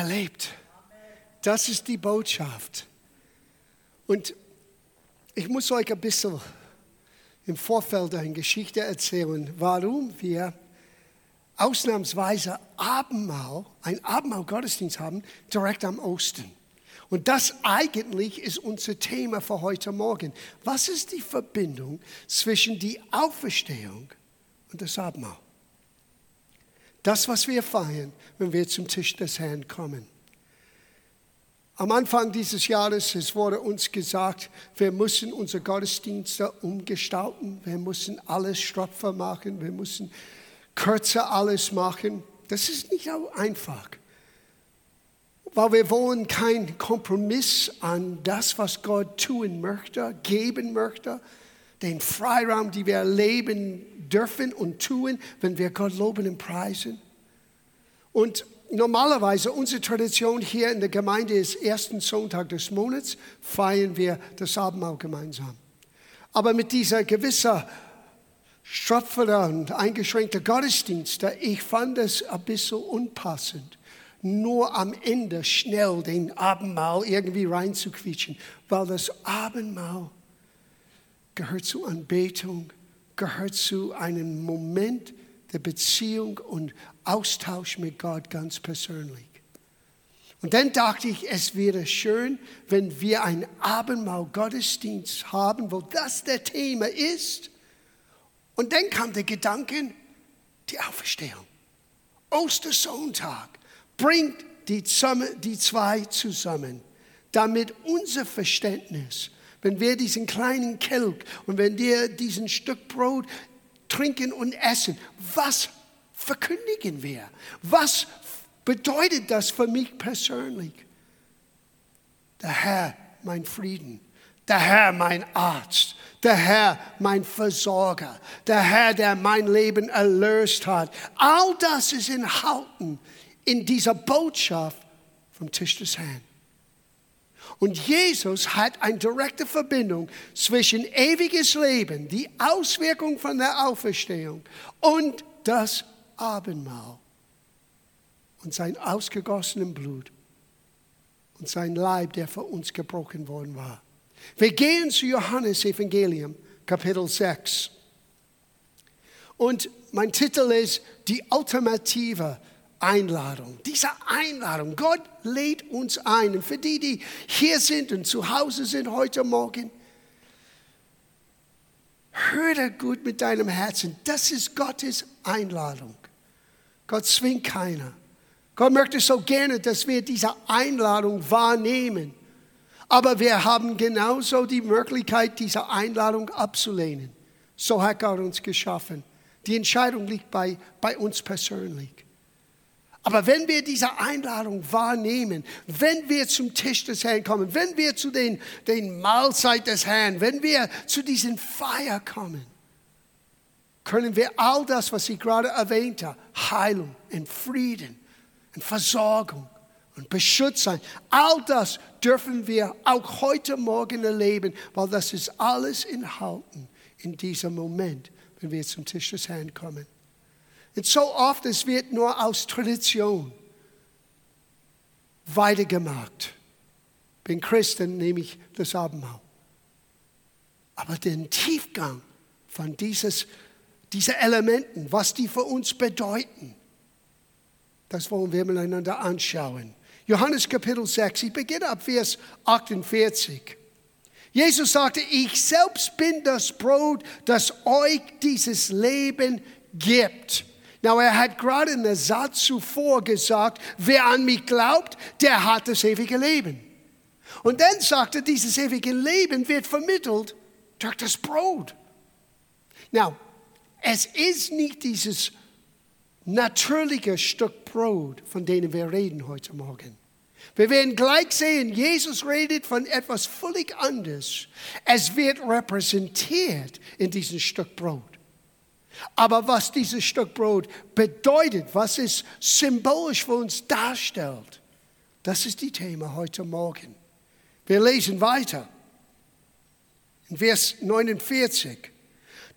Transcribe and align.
Er 0.00 0.06
lebt. 0.06 0.48
Das 1.42 1.68
ist 1.68 1.86
die 1.86 1.98
Botschaft. 1.98 2.86
Und 4.06 4.34
ich 5.34 5.46
muss 5.50 5.70
euch 5.70 5.92
ein 5.92 6.00
bisschen 6.00 6.40
im 7.44 7.54
Vorfeld 7.54 8.14
eine 8.14 8.32
Geschichte 8.32 8.80
erzählen, 8.80 9.52
warum 9.58 10.14
wir 10.22 10.54
ausnahmsweise 11.58 12.58
Abendmahl, 12.78 13.66
ein 13.82 14.02
Abendmahl-Gottesdienst 14.02 14.98
haben, 14.98 15.22
direkt 15.52 15.84
am 15.84 15.98
Osten. 15.98 16.50
Und 17.10 17.28
das 17.28 17.56
eigentlich 17.62 18.40
ist 18.40 18.56
unser 18.56 18.98
Thema 18.98 19.42
für 19.42 19.60
heute 19.60 19.92
Morgen. 19.92 20.32
Was 20.64 20.88
ist 20.88 21.12
die 21.12 21.20
Verbindung 21.20 22.00
zwischen 22.26 22.78
die 22.78 22.98
Auferstehung 23.10 24.10
und 24.72 24.80
das 24.80 24.98
Abendmahl? 24.98 25.36
Das, 27.02 27.28
was 27.28 27.48
wir 27.48 27.62
feiern, 27.62 28.12
wenn 28.38 28.52
wir 28.52 28.68
zum 28.68 28.86
Tisch 28.86 29.16
des 29.16 29.38
Herrn 29.38 29.66
kommen. 29.66 30.06
Am 31.76 31.92
Anfang 31.92 32.30
dieses 32.30 32.68
Jahres 32.68 33.14
es 33.14 33.34
wurde 33.34 33.58
uns 33.58 33.90
gesagt, 33.90 34.50
wir 34.76 34.92
müssen 34.92 35.32
unsere 35.32 35.62
Gottesdienste 35.62 36.50
umgestalten, 36.60 37.58
wir 37.64 37.78
müssen 37.78 38.20
alles 38.28 38.60
straffer 38.60 39.14
machen, 39.14 39.62
wir 39.62 39.70
müssen 39.70 40.12
kürzer 40.74 41.32
alles 41.32 41.72
machen. 41.72 42.22
Das 42.48 42.68
ist 42.68 42.92
nicht 42.92 43.10
auch 43.10 43.32
einfach, 43.34 43.88
weil 45.54 45.72
wir 45.72 45.88
wollen 45.88 46.26
keinen 46.26 46.76
Kompromiss 46.76 47.72
an 47.80 48.18
das, 48.24 48.58
was 48.58 48.82
Gott 48.82 49.18
tun 49.18 49.62
möchte, 49.62 50.14
geben 50.22 50.74
möchte, 50.74 51.18
den 51.80 52.00
Freiraum, 52.00 52.70
den 52.72 52.84
wir 52.84 52.96
erleben 52.96 53.86
dürfen 54.12 54.52
und 54.52 54.80
tun, 54.80 55.18
wenn 55.40 55.56
wir 55.58 55.70
Gott 55.70 55.96
loben 55.96 56.28
und 56.28 56.38
preisen. 56.38 57.00
Und 58.12 58.44
normalerweise 58.70 59.52
unsere 59.52 59.80
Tradition 59.80 60.40
hier 60.40 60.70
in 60.70 60.80
der 60.80 60.88
Gemeinde 60.88 61.34
ist, 61.34 61.62
ersten 61.62 62.00
Sonntag 62.00 62.48
des 62.48 62.70
Monats 62.70 63.16
feiern 63.40 63.96
wir 63.96 64.18
das 64.36 64.56
Abendmahl 64.58 64.96
gemeinsam. 64.96 65.56
Aber 66.32 66.54
mit 66.54 66.72
dieser 66.72 67.04
gewisser 67.04 67.68
straffer 68.62 69.48
und 69.48 69.72
eingeschränkter 69.72 70.40
Gottesdienste, 70.40 71.36
ich 71.40 71.62
fand 71.62 71.98
es 71.98 72.22
ein 72.22 72.40
bisschen 72.42 72.78
unpassend, 72.78 73.78
nur 74.22 74.76
am 74.76 74.94
Ende 75.02 75.42
schnell 75.42 76.02
den 76.02 76.36
Abendmahl 76.36 77.04
irgendwie 77.04 77.46
reinzuquetschen, 77.46 78.36
weil 78.68 78.86
das 78.86 79.10
Abendmahl 79.24 80.10
gehört 81.34 81.64
zur 81.64 81.88
Anbetung, 81.88 82.70
gehört 83.20 83.54
zu 83.54 83.92
einem 83.92 84.42
Moment 84.42 85.12
der 85.52 85.58
Beziehung 85.58 86.38
und 86.38 86.72
Austausch 87.04 87.78
mit 87.78 87.98
Gott 87.98 88.30
ganz 88.30 88.58
persönlich. 88.58 89.26
Und 90.40 90.54
dann 90.54 90.72
dachte 90.72 91.08
ich, 91.08 91.30
es 91.30 91.54
wäre 91.54 91.84
schön, 91.84 92.38
wenn 92.68 92.98
wir 93.02 93.22
ein 93.24 93.46
Abendmahl 93.58 94.24
Gottesdienst 94.32 95.32
haben, 95.32 95.70
wo 95.70 95.82
das 95.82 96.24
der 96.24 96.42
Thema 96.42 96.88
ist. 96.88 97.50
Und 98.54 98.72
dann 98.72 98.88
kam 98.88 99.12
der 99.12 99.24
Gedanke, 99.24 99.92
die 100.70 100.80
Auferstehung. 100.80 101.46
Ostersonntag 102.30 103.50
bringt 103.98 104.46
die 104.66 104.82
zwei 104.82 106.00
zusammen, 106.06 106.80
damit 107.32 107.74
unser 107.84 108.24
Verständnis, 108.24 109.30
wenn 109.62 109.80
wir 109.80 109.96
diesen 109.96 110.26
kleinen 110.26 110.78
Kelch 110.78 111.16
und 111.46 111.58
wenn 111.58 111.76
wir 111.76 112.08
diesen 112.08 112.48
Stück 112.48 112.88
Brot 112.88 113.26
trinken 113.88 114.32
und 114.32 114.52
essen, 114.54 114.96
was 115.34 115.68
verkündigen 116.14 117.02
wir? 117.02 117.28
Was 117.62 118.06
bedeutet 118.64 119.30
das 119.30 119.50
für 119.50 119.66
mich 119.66 119.96
persönlich? 119.98 120.72
Der 122.40 122.50
Herr, 122.50 122.96
mein 123.22 123.44
Frieden. 123.44 124.00
Der 124.48 124.58
Herr, 124.58 124.92
mein 124.92 125.24
Arzt. 125.34 125.94
Der 126.22 126.34
Herr, 126.36 126.78
mein 126.98 127.24
Versorger. 127.24 128.18
Der 128.46 128.60
Herr, 128.60 128.94
der 128.94 129.14
mein 129.16 129.46
Leben 129.46 129.88
erlöst 129.88 130.66
hat. 130.66 130.92
All 131.16 131.54
das 131.58 131.92
ist 131.92 132.08
enthalten 132.08 132.98
in 133.44 133.64
dieser 133.64 133.94
Botschaft 133.94 134.78
vom 135.32 135.50
Tisch 135.50 135.76
des 135.78 135.98
Herrn. 135.98 136.22
Und 137.60 137.76
Jesus 137.86 138.56
hat 138.56 138.80
eine 138.82 138.96
direkte 138.96 139.44
Verbindung 139.44 140.08
zwischen 140.34 140.82
ewiges 140.86 141.54
Leben, 141.54 142.08
die 142.08 142.28
Auswirkung 142.38 143.18
von 143.18 143.36
der 143.36 143.68
Auferstehung 143.68 144.42
und 144.80 145.22
das 145.44 145.84
Abendmahl 146.16 146.98
und 148.42 148.54
sein 148.54 148.78
ausgegossenes 148.78 149.74
Blut 149.74 150.10
und 151.38 151.50
sein 151.50 151.74
Leib, 151.74 152.14
der 152.14 152.28
für 152.28 152.44
uns 152.44 152.72
gebrochen 152.72 153.28
worden 153.28 153.54
war. 153.54 153.82
Wir 154.38 154.52
gehen 154.52 154.90
zu 154.90 155.04
Johannes 155.04 155.62
Evangelium, 155.66 156.34
Kapitel 156.64 157.06
6. 157.06 157.70
Und 159.36 159.68
mein 159.92 160.12
Titel 160.12 160.50
ist 160.50 160.80
die 161.08 161.22
ultimative 161.30 162.40
Einladung. 162.80 163.58
Diese 163.64 163.88
Einladung. 164.06 164.74
Gott 164.74 165.02
lädt 165.22 165.70
uns 165.70 165.98
ein. 165.98 166.34
Und 166.36 166.42
für 166.42 166.58
die, 166.58 166.80
die 166.80 167.02
hier 167.26 167.60
sind 167.60 167.92
und 167.92 168.06
zu 168.06 168.28
Hause 168.28 168.64
sind 168.64 168.90
heute 168.90 169.22
Morgen, 169.22 169.70
höre 172.10 172.70
gut 172.70 173.04
mit 173.04 173.20
deinem 173.20 173.48
Herzen. 173.48 173.96
Das 174.04 174.32
ist 174.32 174.56
Gottes 174.56 175.04
Einladung. 175.22 175.94
Gott 176.86 177.06
zwingt 177.06 177.44
keiner. 177.44 177.92
Gott 178.56 178.72
möchte 178.72 178.98
so 178.98 179.20
gerne, 179.20 179.60
dass 179.60 179.86
wir 179.86 180.02
diese 180.02 180.34
Einladung 180.48 181.30
wahrnehmen. 181.30 182.14
Aber 182.88 183.20
wir 183.20 183.44
haben 183.44 183.76
genauso 183.76 184.46
die 184.46 184.62
Möglichkeit, 184.62 185.38
diese 185.38 185.68
Einladung 185.68 186.28
abzulehnen. 186.30 187.12
So 187.56 187.80
hat 187.80 188.00
Gott 188.00 188.18
uns 188.18 188.42
geschaffen. 188.42 189.04
Die 189.46 189.54
Entscheidung 189.54 190.06
liegt 190.06 190.30
bei, 190.30 190.58
bei 190.80 190.98
uns 190.98 191.22
persönlich. 191.22 192.04
Aber 193.02 193.26
wenn 193.26 193.48
wir 193.48 193.64
diese 193.64 193.98
Einladung 193.98 194.62
wahrnehmen, 194.70 195.44
wenn 195.66 196.08
wir 196.08 196.28
zum 196.28 196.52
Tisch 196.52 196.84
des 196.84 197.02
Herrn 197.02 197.24
kommen, 197.24 197.54
wenn 197.54 197.76
wir 197.76 197.96
zu 197.96 198.10
den, 198.10 198.40
den 198.66 199.00
Mahlzeit 199.00 199.66
des 199.66 199.86
Herrn, 199.86 200.20
wenn 200.20 200.42
wir 200.42 200.68
zu 200.86 201.02
diesen 201.02 201.38
Feier 201.38 202.00
kommen, 202.00 202.44
können 203.84 204.14
wir 204.14 204.30
all 204.36 204.66
das, 204.66 204.92
was 204.92 205.08
ich 205.08 205.18
gerade 205.18 205.48
erwähnte, 205.48 206.14
Heilung 206.36 206.94
und 207.10 207.26
Frieden 207.26 207.98
und 208.54 208.62
Versorgung 208.62 209.48
und 209.96 210.10
Beschutz 210.10 210.64
sein, 210.64 210.80
all 211.08 211.42
das 211.46 211.80
dürfen 212.04 212.46
wir 212.46 212.76
auch 212.84 213.22
heute 213.22 213.56
Morgen 213.56 214.04
erleben, 214.04 214.52
weil 214.74 214.88
das 214.88 215.14
ist 215.14 215.40
alles 215.40 215.86
enthalten 215.86 216.68
in 216.98 217.16
diesem 217.16 217.54
Moment, 217.54 218.12
wenn 218.40 218.50
wir 218.50 218.62
zum 218.62 218.84
Tisch 218.84 219.10
des 219.10 219.28
Herrn 219.28 219.54
kommen. 219.54 219.86
Und 220.76 220.86
so 220.86 221.14
oft, 221.14 221.44
es 221.46 221.66
wird 221.66 221.92
nur 221.92 222.24
aus 222.24 222.46
Tradition 222.46 223.32
weitergemacht. 225.26 226.34
Bin 227.24 227.40
Christen, 227.40 227.96
nehme 227.96 228.20
ich 228.20 228.38
das 228.54 228.74
Abendmahl. 228.74 229.20
Aber 230.76 230.96
den 230.96 231.28
Tiefgang 231.28 232.00
von 232.48 232.76
dieses 232.76 233.26
diese 233.92 234.16
Elementen, 234.16 234.90
was 234.90 235.14
die 235.14 235.28
für 235.28 235.42
uns 235.42 235.74
bedeuten, 235.74 236.54
das 237.88 238.10
wollen 238.10 238.32
wir 238.32 238.44
miteinander 238.44 239.00
anschauen. 239.00 239.74
Johannes 240.06 240.48
Kapitel 240.48 240.86
6, 240.86 241.24
ich 241.24 241.32
beginne 241.32 241.68
ab 241.68 241.82
Vers 241.82 242.18
48. 242.44 243.56
Jesus 244.32 244.72
sagte, 244.72 245.00
ich 245.10 245.42
selbst 245.42 245.96
bin 245.96 246.22
das 246.22 246.56
Brot, 246.56 247.02
das 247.24 247.52
euch 247.66 248.00
dieses 248.22 248.68
Leben 248.68 249.40
gibt. 249.74 250.44
Now, 250.82 250.98
er 250.98 251.16
hat 251.16 251.38
gerade 251.38 251.72
in 251.72 251.82
der 251.82 251.96
Satz 251.96 252.44
zuvor 252.44 253.04
gesagt, 253.04 253.60
wer 253.76 254.06
an 254.06 254.24
mich 254.24 254.46
glaubt, 254.46 254.96
der 255.20 255.44
hat 255.44 255.68
das 255.68 255.84
ewige 255.84 256.16
Leben. 256.16 256.58
Und 257.42 257.60
dann 257.60 257.80
sagte 257.80 258.18
er, 258.18 258.22
dieses 258.22 258.56
ewige 258.56 258.92
Leben 258.92 259.46
wird 259.46 259.66
vermittelt 259.66 260.34
durch 260.78 260.96
das 260.96 261.16
Brot. 261.16 261.74
Now, 262.90 263.14
es 263.82 264.06
ist 264.06 264.52
nicht 264.52 264.82
dieses 264.82 265.32
natürliche 266.24 267.18
Stück 267.18 267.64
Brot, 267.66 268.22
von 268.26 268.44
dem 268.44 268.72
wir 268.72 268.90
reden 268.90 269.28
heute 269.28 269.54
Morgen. 269.54 269.96
Wir 270.56 270.70
werden 270.70 270.96
gleich 270.96 271.30
sehen, 271.32 271.72
Jesus 271.72 272.26
redet 272.26 272.66
von 272.66 272.86
etwas 272.86 273.26
völlig 273.26 273.76
anderes. 273.76 274.48
Es 274.84 275.14
wird 275.14 275.40
repräsentiert 275.40 276.80
in 276.98 277.10
diesem 277.10 277.38
Stück 277.38 277.76
Brot. 277.76 278.19
Aber 279.16 279.46
was 279.46 279.72
dieses 279.72 280.04
Stück 280.04 280.34
Brot 280.34 280.68
bedeutet, 280.94 281.74
was 281.74 281.98
es 281.98 282.24
symbolisch 282.38 283.24
für 283.24 283.34
uns 283.34 283.66
darstellt, 283.66 284.60
das 285.22 285.46
ist 285.46 285.60
die 285.60 285.72
Thema 285.72 286.14
heute 286.14 286.44
Morgen. 286.44 286.94
Wir 287.66 287.80
lesen 287.80 288.20
weiter. 288.20 288.68
In 290.28 290.36
Vers 290.36 290.76
49. 290.80 291.90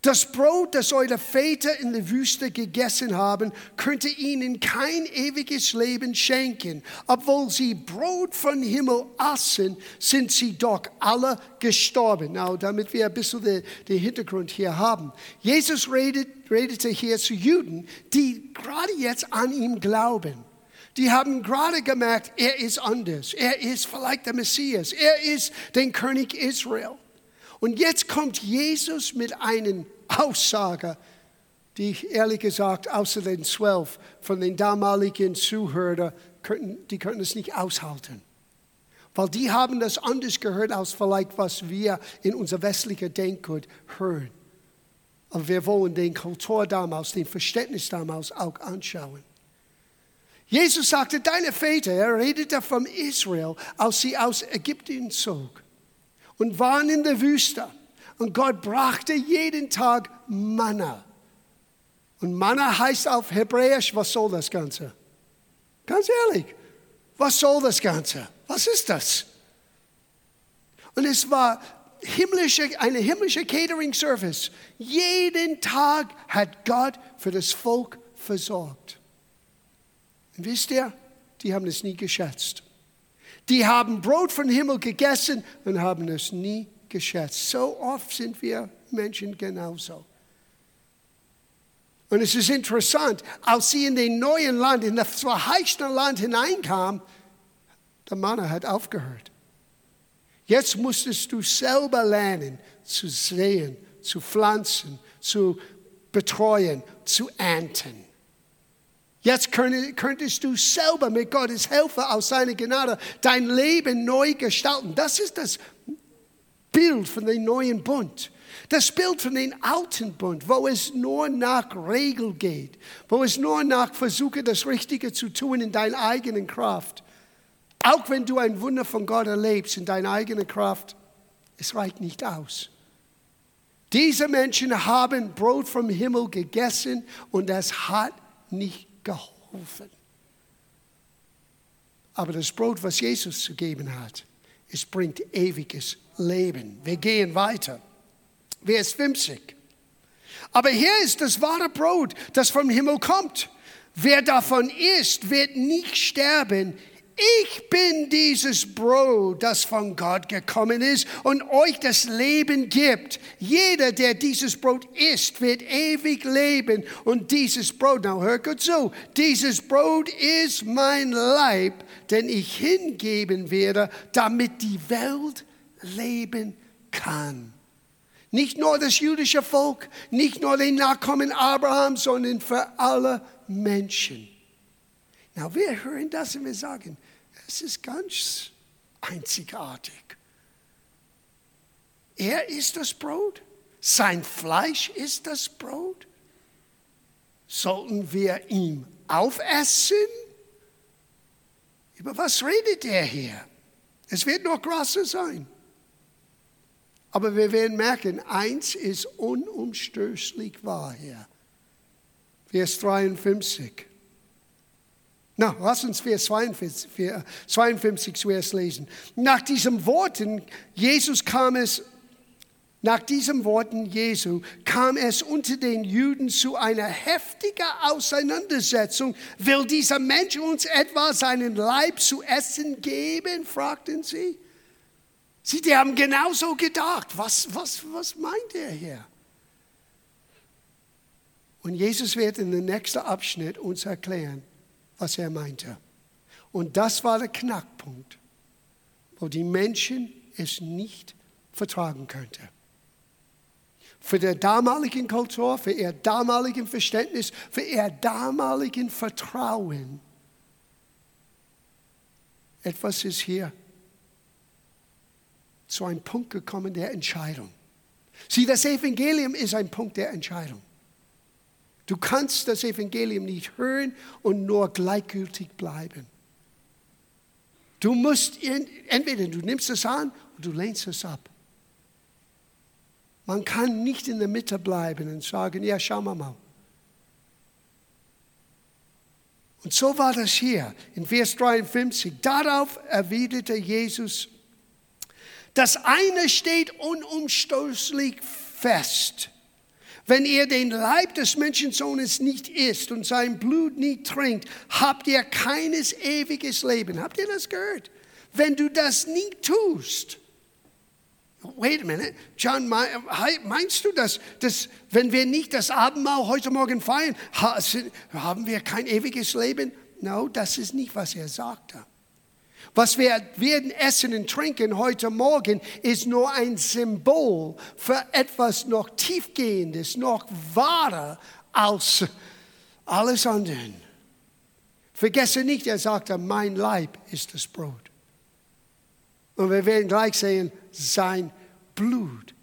Das 0.04 0.30
Brot, 0.30 0.74
das 0.74 0.92
eure 0.92 1.16
Väter 1.16 1.80
in 1.80 1.94
der 1.94 2.10
Wüste 2.10 2.50
gegessen 2.50 3.16
haben, 3.16 3.52
könnte 3.78 4.06
ihnen 4.08 4.60
kein 4.60 5.06
ewiges 5.06 5.72
Leben 5.72 6.14
schenken. 6.14 6.82
Obwohl 7.06 7.48
sie 7.48 7.72
Brot 7.72 8.34
von 8.34 8.62
Himmel 8.62 9.06
aßen, 9.16 9.74
sind 9.98 10.30
sie 10.30 10.58
doch 10.58 10.82
alle 11.00 11.38
gestorben. 11.58 12.32
Now, 12.32 12.58
damit 12.58 12.92
wir 12.92 13.06
ein 13.06 13.14
bisschen 13.14 13.42
den, 13.42 13.62
den 13.88 13.98
Hintergrund 13.98 14.50
hier 14.50 14.76
haben. 14.76 15.10
Jesus 15.40 15.90
redet, 15.90 16.28
redete 16.50 16.90
hier 16.90 17.16
zu 17.16 17.32
Juden, 17.32 17.88
die 18.12 18.52
gerade 18.52 18.92
jetzt 18.98 19.32
an 19.32 19.54
ihm 19.54 19.80
glauben. 19.80 20.34
Die 20.98 21.10
haben 21.10 21.42
gerade 21.42 21.80
gemerkt, 21.80 22.30
er 22.36 22.60
ist 22.60 22.78
anders. 22.78 23.32
Er 23.32 23.58
ist 23.58 23.86
vielleicht 23.86 24.26
der 24.26 24.34
Messias. 24.34 24.92
Er 24.92 25.22
ist 25.22 25.50
der 25.74 25.90
König 25.92 26.34
Israel. 26.34 26.98
Und 27.58 27.78
jetzt 27.78 28.08
kommt 28.08 28.42
Jesus 28.42 29.14
mit 29.14 29.40
einem 29.40 29.86
Aussage, 30.08 30.96
die 31.76 31.90
ich 31.90 32.10
ehrlich 32.10 32.40
gesagt 32.40 32.90
außer 32.90 33.22
den 33.22 33.44
zwölf 33.44 33.98
von 34.20 34.40
den 34.40 34.56
damaligen 34.56 35.34
Zuhörern, 35.34 36.12
die 36.90 36.98
könnten 36.98 37.20
es 37.20 37.34
nicht 37.34 37.56
aushalten. 37.56 38.22
Weil 39.14 39.28
die 39.28 39.50
haben 39.50 39.80
das 39.80 39.98
anders 39.98 40.40
gehört 40.40 40.72
als 40.72 40.92
vielleicht, 40.92 41.38
was 41.38 41.68
wir 41.68 42.00
in 42.22 42.34
unserer 42.34 42.62
westlichen 42.62 43.14
Denkgut 43.14 43.68
hören. 43.98 44.30
Aber 45.30 45.48
wir 45.48 45.66
wollen 45.66 45.94
den 45.94 46.14
Kultur 46.14 46.66
damals, 46.66 47.12
den 47.12 47.26
Verständnis 47.26 47.88
damals 47.88 48.32
auch 48.32 48.58
anschauen. 48.60 49.22
Jesus 50.46 50.90
sagte, 50.90 51.20
deine 51.20 51.52
Väter, 51.52 51.92
er 51.92 52.16
redete 52.16 52.60
von 52.60 52.86
Israel, 52.86 53.56
als 53.76 54.00
sie 54.00 54.16
aus 54.16 54.42
Ägypten 54.42 55.10
zog 55.10 55.62
und 56.38 56.58
waren 56.58 56.90
in 56.90 57.02
der 57.02 57.20
Wüste. 57.20 57.66
Und 58.18 58.32
Gott 58.32 58.62
brachte 58.62 59.12
jeden 59.12 59.70
Tag 59.70 60.10
Manna. 60.28 61.04
Und 62.20 62.34
Manna 62.34 62.78
heißt 62.78 63.08
auf 63.08 63.30
Hebräisch, 63.30 63.94
was 63.94 64.12
soll 64.12 64.30
das 64.30 64.50
Ganze? 64.50 64.94
Ganz 65.84 66.08
ehrlich, 66.26 66.46
was 67.16 67.38
soll 67.38 67.62
das 67.62 67.80
Ganze? 67.80 68.28
Was 68.46 68.66
ist 68.66 68.88
das? 68.88 69.26
Und 70.94 71.04
es 71.04 71.28
war 71.30 71.60
himmlische, 72.00 72.68
eine 72.80 72.98
himmlische 72.98 73.44
Catering-Service. 73.44 74.50
Jeden 74.78 75.60
Tag 75.60 76.14
hat 76.28 76.64
Gott 76.64 76.98
für 77.18 77.30
das 77.30 77.52
Volk 77.52 77.98
versorgt. 78.14 78.98
Und 80.36 80.44
wisst 80.44 80.70
ihr, 80.70 80.92
die 81.42 81.54
haben 81.54 81.66
es 81.66 81.82
nie 81.82 81.96
geschätzt. 81.96 82.62
Die 83.48 83.66
haben 83.66 84.00
Brot 84.00 84.32
vom 84.32 84.48
Himmel 84.48 84.78
gegessen 84.78 85.44
und 85.64 85.80
haben 85.80 86.08
es 86.08 86.32
nie 86.32 86.66
geschätzt. 86.94 87.50
So 87.50 87.76
oft 87.80 88.12
sind 88.12 88.40
wir 88.40 88.70
Menschen 88.92 89.36
genauso. 89.36 90.06
Und 92.08 92.20
es 92.20 92.36
ist 92.36 92.50
interessant, 92.50 93.24
als 93.42 93.72
sie 93.72 93.86
in 93.86 93.96
den 93.96 94.20
neuen 94.20 94.58
Land, 94.58 94.84
in 94.84 94.94
das 94.94 95.20
verheißene 95.20 95.88
Land 95.88 96.20
hineinkamen, 96.20 97.02
der 98.08 98.16
Mann 98.16 98.48
hat 98.48 98.64
aufgehört. 98.64 99.32
Jetzt 100.46 100.76
musstest 100.76 101.32
du 101.32 101.42
selber 101.42 102.04
lernen 102.04 102.60
zu 102.84 103.08
sehen, 103.08 103.76
zu 104.00 104.20
pflanzen, 104.20 105.00
zu 105.18 105.58
betreuen, 106.12 106.84
zu 107.04 107.28
ernten. 107.38 108.04
Jetzt 109.22 109.50
könntest 109.50 110.44
du 110.44 110.54
selber 110.54 111.10
mit 111.10 111.30
Gottes 111.30 111.66
Hilfe 111.66 112.08
aus 112.10 112.28
seiner 112.28 112.54
Gnade 112.54 112.98
dein 113.20 113.46
Leben 113.48 114.04
neu 114.04 114.34
gestalten. 114.34 114.94
Das 114.94 115.18
ist 115.18 115.38
das 115.38 115.58
Bild 116.74 117.08
von 117.08 117.24
dem 117.24 117.44
neuen 117.44 117.82
Bund. 117.82 118.30
Das 118.68 118.92
Bild 118.92 119.22
von 119.22 119.34
dem 119.34 119.54
alten 119.62 120.12
Bund, 120.12 120.46
wo 120.48 120.66
es 120.68 120.92
nur 120.92 121.28
nach 121.28 121.74
Regel 121.74 122.34
geht, 122.34 122.78
wo 123.08 123.22
es 123.22 123.38
nur 123.38 123.64
nach 123.64 123.94
Versuche, 123.94 124.42
das 124.42 124.66
Richtige 124.66 125.12
zu 125.12 125.28
tun 125.30 125.60
in 125.60 125.72
deiner 125.72 125.98
eigenen 125.98 126.46
Kraft. 126.46 127.02
Auch 127.82 128.10
wenn 128.10 128.26
du 128.26 128.38
ein 128.38 128.60
Wunder 128.60 128.84
von 128.84 129.06
Gott 129.06 129.26
erlebst 129.26 129.76
in 129.76 129.84
deiner 129.84 130.10
eigenen 130.10 130.46
Kraft, 130.46 130.96
es 131.56 131.74
reicht 131.74 132.00
nicht 132.00 132.24
aus. 132.24 132.70
Diese 133.92 134.26
Menschen 134.26 134.84
haben 134.84 135.32
Brot 135.34 135.68
vom 135.68 135.88
Himmel 135.88 136.28
gegessen 136.28 137.04
und 137.30 137.48
es 137.48 137.88
hat 137.88 138.12
nicht 138.50 138.88
geholfen. 139.04 139.90
Aber 142.14 142.32
das 142.32 142.50
Brot, 142.50 142.82
was 142.82 143.00
Jesus 143.00 143.44
zu 143.44 143.54
geben 143.54 143.94
hat, 144.00 144.24
es 144.68 144.84
bringt 144.84 145.20
ewiges 145.32 145.98
Leben. 146.16 146.80
Wir 146.84 146.96
gehen 146.96 147.34
weiter. 147.34 147.80
Vers 148.64 148.92
50. 148.92 149.56
Aber 150.52 150.70
hier 150.70 150.92
ist 151.02 151.20
das 151.20 151.40
wahre 151.40 151.68
Brot, 151.68 152.14
das 152.32 152.50
vom 152.50 152.70
Himmel 152.70 152.98
kommt. 152.98 153.50
Wer 153.94 154.22
davon 154.22 154.70
isst, 154.70 155.30
wird 155.30 155.56
nicht 155.56 155.96
sterben 155.96 156.78
ich 157.16 157.70
bin 157.70 158.10
dieses 158.10 158.74
Brot, 158.74 159.42
das 159.42 159.64
von 159.64 159.94
Gott 159.94 160.28
gekommen 160.28 160.82
ist 160.82 161.06
und 161.22 161.42
euch 161.48 161.78
das 161.78 162.04
Leben 162.04 162.68
gibt. 162.68 163.20
Jeder, 163.38 163.92
der 163.92 164.14
dieses 164.14 164.56
Brot 164.56 164.88
isst, 164.96 165.40
wird 165.40 165.62
ewig 165.62 166.24
leben. 166.24 166.82
Und 167.04 167.30
dieses 167.30 167.72
Brot, 167.72 168.04
now 168.04 168.20
hör 168.20 168.40
gut 168.40 168.60
zu, 168.60 168.90
dieses 169.16 169.62
Brot 169.62 170.08
ist 170.08 170.64
mein 170.64 171.12
Leib, 171.12 171.84
den 172.10 172.28
ich 172.28 172.56
hingeben 172.56 173.48
werde, 173.50 173.90
damit 174.12 174.60
die 174.60 174.80
Welt 174.88 175.44
leben 175.84 176.56
kann. 176.90 177.52
Nicht 178.30 178.58
nur 178.58 178.78
das 178.78 178.98
jüdische 178.98 179.42
Volk, 179.42 179.88
nicht 180.10 180.42
nur 180.42 180.56
den 180.56 180.74
Nachkommen 180.74 181.30
Abrahams, 181.30 182.02
sondern 182.02 182.40
für 182.40 182.78
alle 182.78 183.24
Menschen. 183.46 184.28
Na, 185.34 185.54
wir 185.54 185.84
hören 185.84 186.10
das 186.10 186.34
und 186.34 186.44
wir 186.44 186.54
sagen, 186.54 186.96
es 187.46 187.62
ist 187.62 187.82
ganz 187.82 188.50
einzigartig. 189.00 190.16
Er 192.16 192.48
ist 192.48 192.76
das 192.76 192.94
Brot, 192.94 193.42
sein 193.80 194.24
Fleisch 194.24 194.88
ist 194.90 195.26
das 195.26 195.48
Brot. 195.48 196.06
Sollten 197.46 198.12
wir 198.12 198.50
ihm 198.50 198.86
aufessen? 199.06 199.96
Über 201.94 202.16
was 202.16 202.42
redet 202.42 202.84
er 202.84 203.04
hier? 203.04 203.44
Es 204.08 204.26
wird 204.26 204.44
noch 204.44 204.60
größer 204.60 205.04
sein. 205.04 205.46
Aber 207.14 207.36
wir 207.36 207.52
werden 207.52 207.76
merken, 207.76 208.18
eins 208.28 208.74
ist 208.74 209.06
unumstößlich 209.06 210.64
wahr 210.64 210.92
hier. 211.00 211.28
Vers 212.46 212.80
53. 212.80 213.86
Na, 215.36 215.54
lass 215.60 215.84
uns 215.84 216.00
Vers 216.00 216.24
52, 216.24 217.12
52 217.46 218.14
zuerst 218.16 218.52
lesen. 218.52 218.88
Nach 219.14 219.40
diesen 219.40 219.86
Worten 219.86 220.42
Jesus 220.74 221.24
kam 221.24 221.54
es, 221.54 221.82
nach 222.82 222.98
diesen 222.98 223.44
Worten 223.44 223.86
Jesu 223.86 224.40
kam 224.64 224.96
es 224.96 225.22
unter 225.22 225.56
den 225.56 225.84
Juden 225.84 226.28
zu 226.28 226.56
einer 226.56 226.88
heftigen 226.88 227.64
Auseinandersetzung. 227.82 229.14
Will 229.38 229.64
dieser 229.66 230.00
Mensch 230.00 230.36
uns 230.36 230.64
etwa 230.64 231.12
seinen 231.12 231.54
Leib 231.54 232.00
zu 232.00 232.24
essen 232.24 232.80
geben? 232.80 233.44
fragten 233.44 234.02
sie. 234.02 234.36
Sie, 235.46 235.60
die 235.60 235.76
haben 235.76 235.94
genauso 235.94 236.56
gedacht. 236.56 237.18
Was, 237.18 237.54
was, 237.54 237.84
was 237.92 238.16
meint 238.16 238.54
er 238.54 238.70
hier? 238.70 239.06
Und 241.60 241.74
Jesus 241.74 242.16
wird 242.16 242.38
in 242.38 242.50
dem 242.50 242.64
nächsten 242.64 243.00
Abschnitt 243.00 243.58
uns 243.58 243.84
erklären, 243.84 244.42
was 244.98 245.18
er 245.18 245.28
meinte. 245.28 245.76
Und 246.50 246.78
das 246.78 247.04
war 247.04 247.18
der 247.18 247.28
Knackpunkt, 247.28 248.18
wo 249.18 249.28
die 249.28 249.44
Menschen 249.44 250.10
es 250.38 250.62
nicht 250.62 251.14
vertragen 251.52 252.06
könnten. 252.06 252.48
Für 254.00 254.18
der 254.18 254.36
damaligen 254.36 255.06
Kultur, 255.06 255.58
für 255.58 255.72
ihr 255.72 255.92
damaligen 255.92 256.66
Verständnis, 256.66 257.32
für 257.50 257.60
ihr 257.60 257.90
damaligen 257.90 258.88
Vertrauen. 258.88 260.00
Etwas 262.62 263.04
ist 263.04 263.20
hier 263.20 263.52
zu 265.74 265.84
einem 265.86 266.00
Punkt 266.00 266.30
gekommen 266.30 266.72
der 266.72 266.92
Entscheidung. 266.92 267.50
Sieh, 268.28 268.46
das 268.46 268.64
Evangelium 268.64 269.34
ist 269.34 269.54
ein 269.54 269.68
Punkt 269.68 269.96
der 269.96 270.10
Entscheidung. 270.10 270.62
Du 271.86 271.96
kannst 271.96 272.46
das 272.46 272.62
Evangelium 272.62 273.24
nicht 273.24 273.58
hören 273.58 273.94
und 274.22 274.46
nur 274.46 274.72
gleichgültig 274.72 275.50
bleiben. 275.50 276.06
Du 277.80 277.92
musst 277.92 278.38
entweder 278.42 279.26
du 279.26 279.38
nimmst 279.38 279.68
es 279.68 279.84
an 279.84 280.12
oder 280.38 280.50
du 280.50 280.52
lehnst 280.52 280.86
es 280.86 281.04
ab. 281.04 281.28
Man 283.26 283.44
kann 283.44 283.82
nicht 283.82 284.06
in 284.06 284.20
der 284.20 284.28
Mitte 284.28 284.58
bleiben 284.58 285.12
und 285.12 285.24
sagen, 285.24 285.64
ja, 285.64 285.78
schauen 285.80 286.04
wir 286.04 286.14
mal. 286.14 286.36
Und 289.64 289.72
so 289.72 289.96
war 289.98 290.12
das 290.12 290.30
hier 290.30 290.72
in 290.94 291.04
Vers 291.04 291.34
53. 291.36 292.20
Darauf 292.20 292.78
erwiderte 292.88 293.56
Jesus, 293.56 294.28
das 295.54 295.76
eine 295.84 296.28
steht 296.28 296.78
unumstößlich 296.80 298.16
fest 298.20 299.30
Wenn 300.06 300.26
ihr 300.26 300.46
den 300.46 300.70
Leib 300.70 301.14
des 301.14 301.36
Menschensohnes 301.36 302.20
nicht 302.20 302.48
isst 302.48 302.90
und 302.90 303.06
sein 303.06 303.38
Blut 303.38 303.78
nicht 303.78 304.06
trinkt, 304.06 304.48
habt 304.68 305.06
ihr 305.06 305.22
keines 305.22 305.94
ewiges 305.94 306.62
Leben. 306.62 307.00
Habt 307.00 307.18
ihr 307.18 307.26
das 307.26 307.48
gehört? 307.48 307.90
Wenn 308.34 308.54
du 308.54 308.68
das 308.68 309.06
nicht 309.06 309.42
tust, 309.42 310.18
wait 311.56 311.82
a 311.82 311.86
minute, 311.86 312.14
John, 312.36 312.68
meinst 312.68 313.84
du, 313.84 313.92
dass, 313.92 314.20
dass 314.40 314.68
wenn 314.90 315.12
wir 315.12 315.24
nicht 315.24 315.54
das 315.54 315.70
Abendmahl 315.70 316.26
heute 316.26 316.50
Morgen 316.50 316.80
feiern, 316.80 317.16
haben 317.32 318.46
wir 318.46 318.60
kein 318.60 318.86
ewiges 318.86 319.34
Leben? 319.34 319.72
No, 320.00 320.28
das 320.28 320.58
ist 320.58 320.74
nicht, 320.74 320.94
was 320.94 321.14
er 321.14 321.28
sagte. 321.28 321.86
Was 322.74 322.98
wir 322.98 323.22
werden 323.36 323.70
essen 323.70 324.14
und 324.14 324.28
trinken 324.28 324.76
heute 324.76 325.08
Morgen 325.08 325.60
ist 325.82 326.06
nur 326.06 326.30
ein 326.32 326.56
Symbol 326.56 327.54
für 327.76 328.04
etwas 328.10 328.66
noch 328.66 328.90
tiefgehendes, 328.90 329.96
noch 329.96 330.26
wahrer 330.54 331.20
als 331.52 332.04
alles 332.84 333.26
andere. 333.26 333.72
Vergesse 334.92 335.44
nicht, 335.44 335.66
er 335.66 335.78
sagte, 335.78 336.18
mein 336.18 336.56
Leib 336.56 336.98
ist 337.12 337.32
das 337.32 337.46
Brot. 337.46 337.90
Und 339.36 339.50
wir 339.50 339.64
werden 339.64 339.88
gleich 339.88 340.14
sehen, 340.14 340.50
sein 340.70 341.32
Blut 341.74 342.34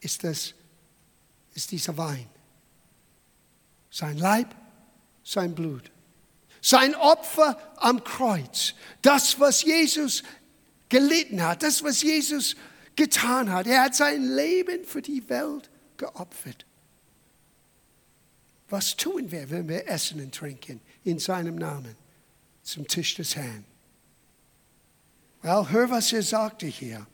ist, 0.00 0.24
das, 0.24 0.54
ist 1.54 1.70
dieser 1.70 1.96
Wein. 1.96 2.28
Sein 3.90 4.18
Leib, 4.18 4.54
sein 5.24 5.54
Blut. 5.54 5.90
Sein 6.66 6.96
Opfer 6.96 7.56
am 7.76 8.02
Kreuz, 8.02 8.74
das, 9.00 9.38
was 9.38 9.62
Jesus 9.62 10.24
gelitten 10.88 11.40
hat, 11.40 11.62
das, 11.62 11.84
was 11.84 12.02
Jesus 12.02 12.56
getan 12.96 13.52
hat. 13.52 13.68
Er 13.68 13.84
hat 13.84 13.94
sein 13.94 14.34
Leben 14.34 14.84
für 14.84 15.00
die 15.00 15.28
Welt 15.28 15.70
geopfert. 15.96 16.66
Was 18.68 18.96
tun 18.96 19.30
wir, 19.30 19.48
wenn 19.48 19.68
wir 19.68 19.86
essen 19.86 20.20
und 20.20 20.34
trinken 20.34 20.80
in 21.04 21.20
seinem 21.20 21.54
Namen 21.54 21.94
zum 22.64 22.88
Tisch 22.88 23.14
des 23.14 23.36
Herrn? 23.36 23.64
Well, 25.42 25.68
hör, 25.70 25.88
was 25.88 26.12
er 26.12 26.24
sagte 26.24 26.66
hier. 26.66 27.06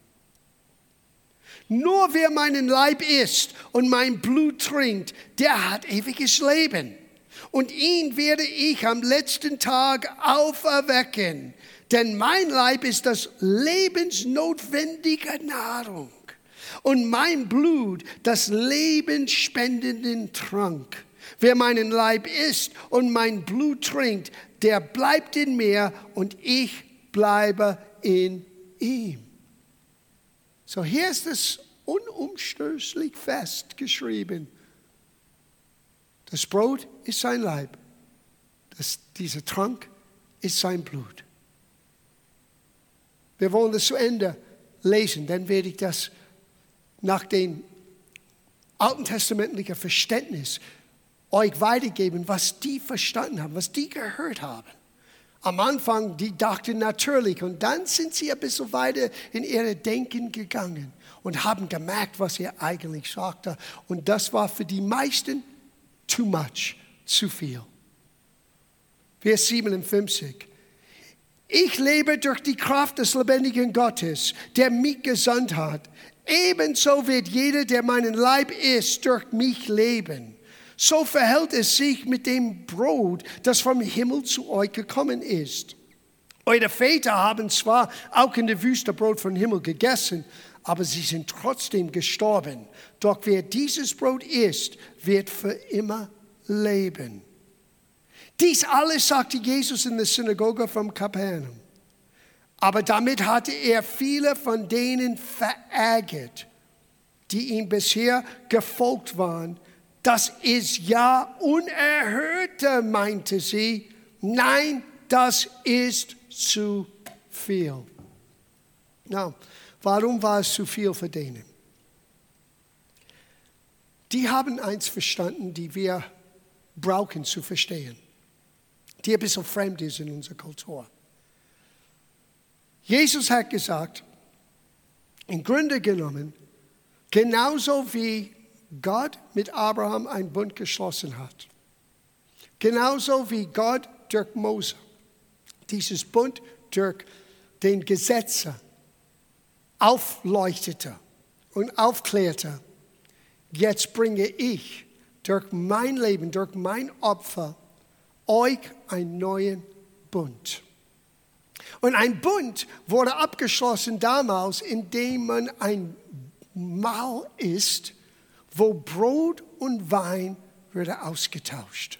Nur 1.68 2.14
wer 2.14 2.30
meinen 2.30 2.68
Leib 2.68 3.02
isst 3.02 3.52
und 3.72 3.90
mein 3.90 4.22
Blut 4.22 4.62
trinkt, 4.62 5.12
der 5.38 5.70
hat 5.70 5.84
ewiges 5.92 6.38
Leben 6.38 6.96
und 7.50 7.72
ihn 7.72 8.16
werde 8.16 8.44
ich 8.44 8.86
am 8.86 9.02
letzten 9.02 9.58
Tag 9.58 10.08
auferwecken. 10.22 11.54
Denn 11.90 12.16
mein 12.16 12.48
Leib 12.48 12.84
ist 12.84 13.06
das 13.06 13.30
lebensnotwendige 13.40 15.44
Nahrung 15.44 16.12
und 16.82 17.10
mein 17.10 17.48
Blut 17.48 18.04
das 18.22 18.46
lebensspendenden 18.48 20.32
Trank. 20.32 21.04
Wer 21.38 21.54
meinen 21.54 21.90
Leib 21.90 22.26
isst 22.48 22.72
und 22.90 23.12
mein 23.12 23.44
Blut 23.44 23.84
trinkt, 23.84 24.32
der 24.62 24.80
bleibt 24.80 25.36
in 25.36 25.56
mir 25.56 25.92
und 26.14 26.36
ich 26.40 26.84
bleibe 27.12 27.78
in 28.00 28.46
ihm. 28.78 29.22
So 30.64 30.82
hier 30.82 31.10
ist 31.10 31.26
es 31.26 31.60
unumstößlich 31.84 33.14
festgeschrieben. 33.16 34.48
Das 36.32 36.46
Brot 36.46 36.88
ist 37.04 37.20
sein 37.20 37.42
Leib. 37.42 37.76
Das, 38.78 38.98
dieser 39.18 39.44
Trank 39.44 39.86
ist 40.40 40.58
sein 40.58 40.82
Blut. 40.82 41.24
Wir 43.36 43.52
wollen 43.52 43.70
das 43.70 43.84
zu 43.84 43.96
Ende 43.96 44.38
lesen, 44.82 45.26
dann 45.26 45.46
werde 45.46 45.68
ich 45.68 45.76
das 45.76 46.10
nach 47.02 47.26
dem 47.26 47.62
alten 48.78 49.04
testamentlichen 49.04 49.74
Verständnis 49.74 50.58
euch 51.30 51.60
weitergeben, 51.60 52.26
was 52.26 52.58
die 52.60 52.80
verstanden 52.80 53.42
haben, 53.42 53.54
was 53.54 53.70
die 53.70 53.90
gehört 53.90 54.40
haben. 54.40 54.68
Am 55.42 55.60
Anfang, 55.60 56.16
die 56.16 56.34
dachten 56.34 56.78
natürlich 56.78 57.42
und 57.42 57.62
dann 57.62 57.84
sind 57.84 58.14
sie 58.14 58.32
ein 58.32 58.38
bisschen 58.38 58.72
weiter 58.72 59.10
in 59.32 59.44
ihre 59.44 59.76
Denken 59.76 60.32
gegangen 60.32 60.94
und 61.22 61.44
haben 61.44 61.68
gemerkt, 61.68 62.18
was 62.18 62.40
er 62.40 62.62
eigentlich 62.62 63.12
sagte. 63.12 63.58
Und 63.86 64.08
das 64.08 64.32
war 64.32 64.48
für 64.48 64.64
die 64.64 64.80
meisten 64.80 65.42
too 66.06 66.24
much, 66.24 66.76
zu 67.04 67.28
viel. 67.28 67.62
Vers 69.20 69.46
57. 69.46 70.48
Ich 71.48 71.78
lebe 71.78 72.18
durch 72.18 72.40
die 72.40 72.56
Kraft 72.56 72.98
des 72.98 73.14
lebendigen 73.14 73.72
Gottes, 73.72 74.32
der 74.56 74.70
mich 74.70 75.02
gesandt 75.02 75.54
hat. 75.54 75.88
Ebenso 76.26 77.06
wird 77.06 77.28
jeder, 77.28 77.64
der 77.64 77.82
meinen 77.82 78.14
Leib 78.14 78.50
isst, 78.50 79.04
durch 79.04 79.30
mich 79.32 79.68
leben. 79.68 80.34
So 80.76 81.04
verhält 81.04 81.52
es 81.52 81.76
sich 81.76 82.06
mit 82.06 82.26
dem 82.26 82.64
Brot, 82.66 83.22
das 83.42 83.60
vom 83.60 83.80
Himmel 83.80 84.22
zu 84.22 84.50
euch 84.50 84.72
gekommen 84.72 85.20
ist. 85.20 85.76
Eure 86.44 86.68
Väter 86.68 87.12
haben 87.12 87.50
zwar 87.50 87.88
auch 88.10 88.36
in 88.36 88.48
der 88.48 88.60
Wüste 88.62 88.92
Brot 88.92 89.20
vom 89.20 89.36
Himmel 89.36 89.60
gegessen, 89.60 90.24
aber 90.64 90.84
sie 90.84 91.02
sind 91.02 91.28
trotzdem 91.28 91.90
gestorben. 91.90 92.66
Doch 93.00 93.18
wer 93.24 93.42
dieses 93.42 93.94
Brot 93.94 94.22
isst, 94.22 94.76
wird 95.02 95.28
für 95.28 95.52
immer 95.52 96.10
leben. 96.46 97.22
Dies 98.40 98.64
alles 98.64 99.08
sagte 99.08 99.38
Jesus 99.38 99.86
in 99.86 99.96
der 99.96 100.06
Synagoge 100.06 100.66
von 100.68 100.92
Kapernaum. 100.92 101.60
Aber 102.58 102.82
damit 102.82 103.24
hatte 103.24 103.52
er 103.52 103.82
viele 103.82 104.36
von 104.36 104.68
denen 104.68 105.18
verärgert, 105.18 106.46
die 107.32 107.54
ihm 107.54 107.68
bisher 107.68 108.24
gefolgt 108.48 109.18
waren. 109.18 109.58
Das 110.02 110.32
ist 110.42 110.78
ja 110.78 111.36
unerhörte, 111.40 112.82
meinte 112.82 113.40
sie. 113.40 113.88
Nein, 114.20 114.84
das 115.08 115.48
ist 115.64 116.16
zu 116.30 116.86
viel. 117.30 117.84
Na, 119.06 119.34
warum 119.82 120.22
war 120.22 120.40
es 120.40 120.52
zu 120.52 120.66
viel 120.66 120.94
für 120.94 121.08
denen? 121.08 121.44
Die 124.12 124.28
haben 124.28 124.60
eins 124.60 124.88
verstanden, 124.88 125.54
die 125.54 125.74
wir 125.74 126.04
brauchen 126.76 127.24
zu 127.24 127.42
verstehen, 127.42 127.96
die 129.04 129.14
ein 129.14 129.20
bisschen 129.20 129.44
fremd 129.44 129.80
ist 129.80 130.00
in 130.00 130.10
unserer 130.10 130.34
Kultur. 130.34 130.88
Jesus 132.84 133.30
hat 133.30 133.50
gesagt, 133.50 134.04
im 135.28 135.42
Grunde 135.42 135.80
genommen, 135.80 136.34
genauso 137.10 137.92
wie 137.94 138.34
Gott 138.80 139.18
mit 139.34 139.52
Abraham 139.54 140.06
einen 140.06 140.32
Bund 140.32 140.56
geschlossen 140.56 141.16
hat, 141.16 141.48
genauso 142.58 143.30
wie 143.30 143.46
Gott 143.46 143.88
durch 144.08 144.34
Mose 144.34 144.74
dieses 145.70 146.04
Bund 146.04 146.42
durch 146.70 147.04
den 147.62 147.84
Gesetze 147.84 148.54
aufleuchtete 149.82 150.94
und 151.54 151.76
aufklärte, 151.76 152.60
jetzt 153.50 153.92
bringe 153.92 154.26
ich 154.26 154.86
durch 155.24 155.50
mein 155.50 155.96
Leben, 155.96 156.30
durch 156.30 156.54
mein 156.54 156.92
Opfer 157.00 157.56
euch 158.26 158.60
einen 158.86 159.18
neuen 159.18 159.62
Bund. 160.10 160.62
Und 161.80 161.96
ein 161.96 162.20
Bund 162.20 162.68
wurde 162.86 163.16
abgeschlossen 163.16 163.98
damals, 163.98 164.60
indem 164.60 165.26
man 165.26 165.50
ein 165.58 165.96
Mahl 166.54 167.28
isst, 167.38 167.92
wo 168.54 168.74
Brot 168.74 169.42
und 169.58 169.90
Wein 169.90 170.36
wurde 170.72 171.02
ausgetauscht. 171.02 171.98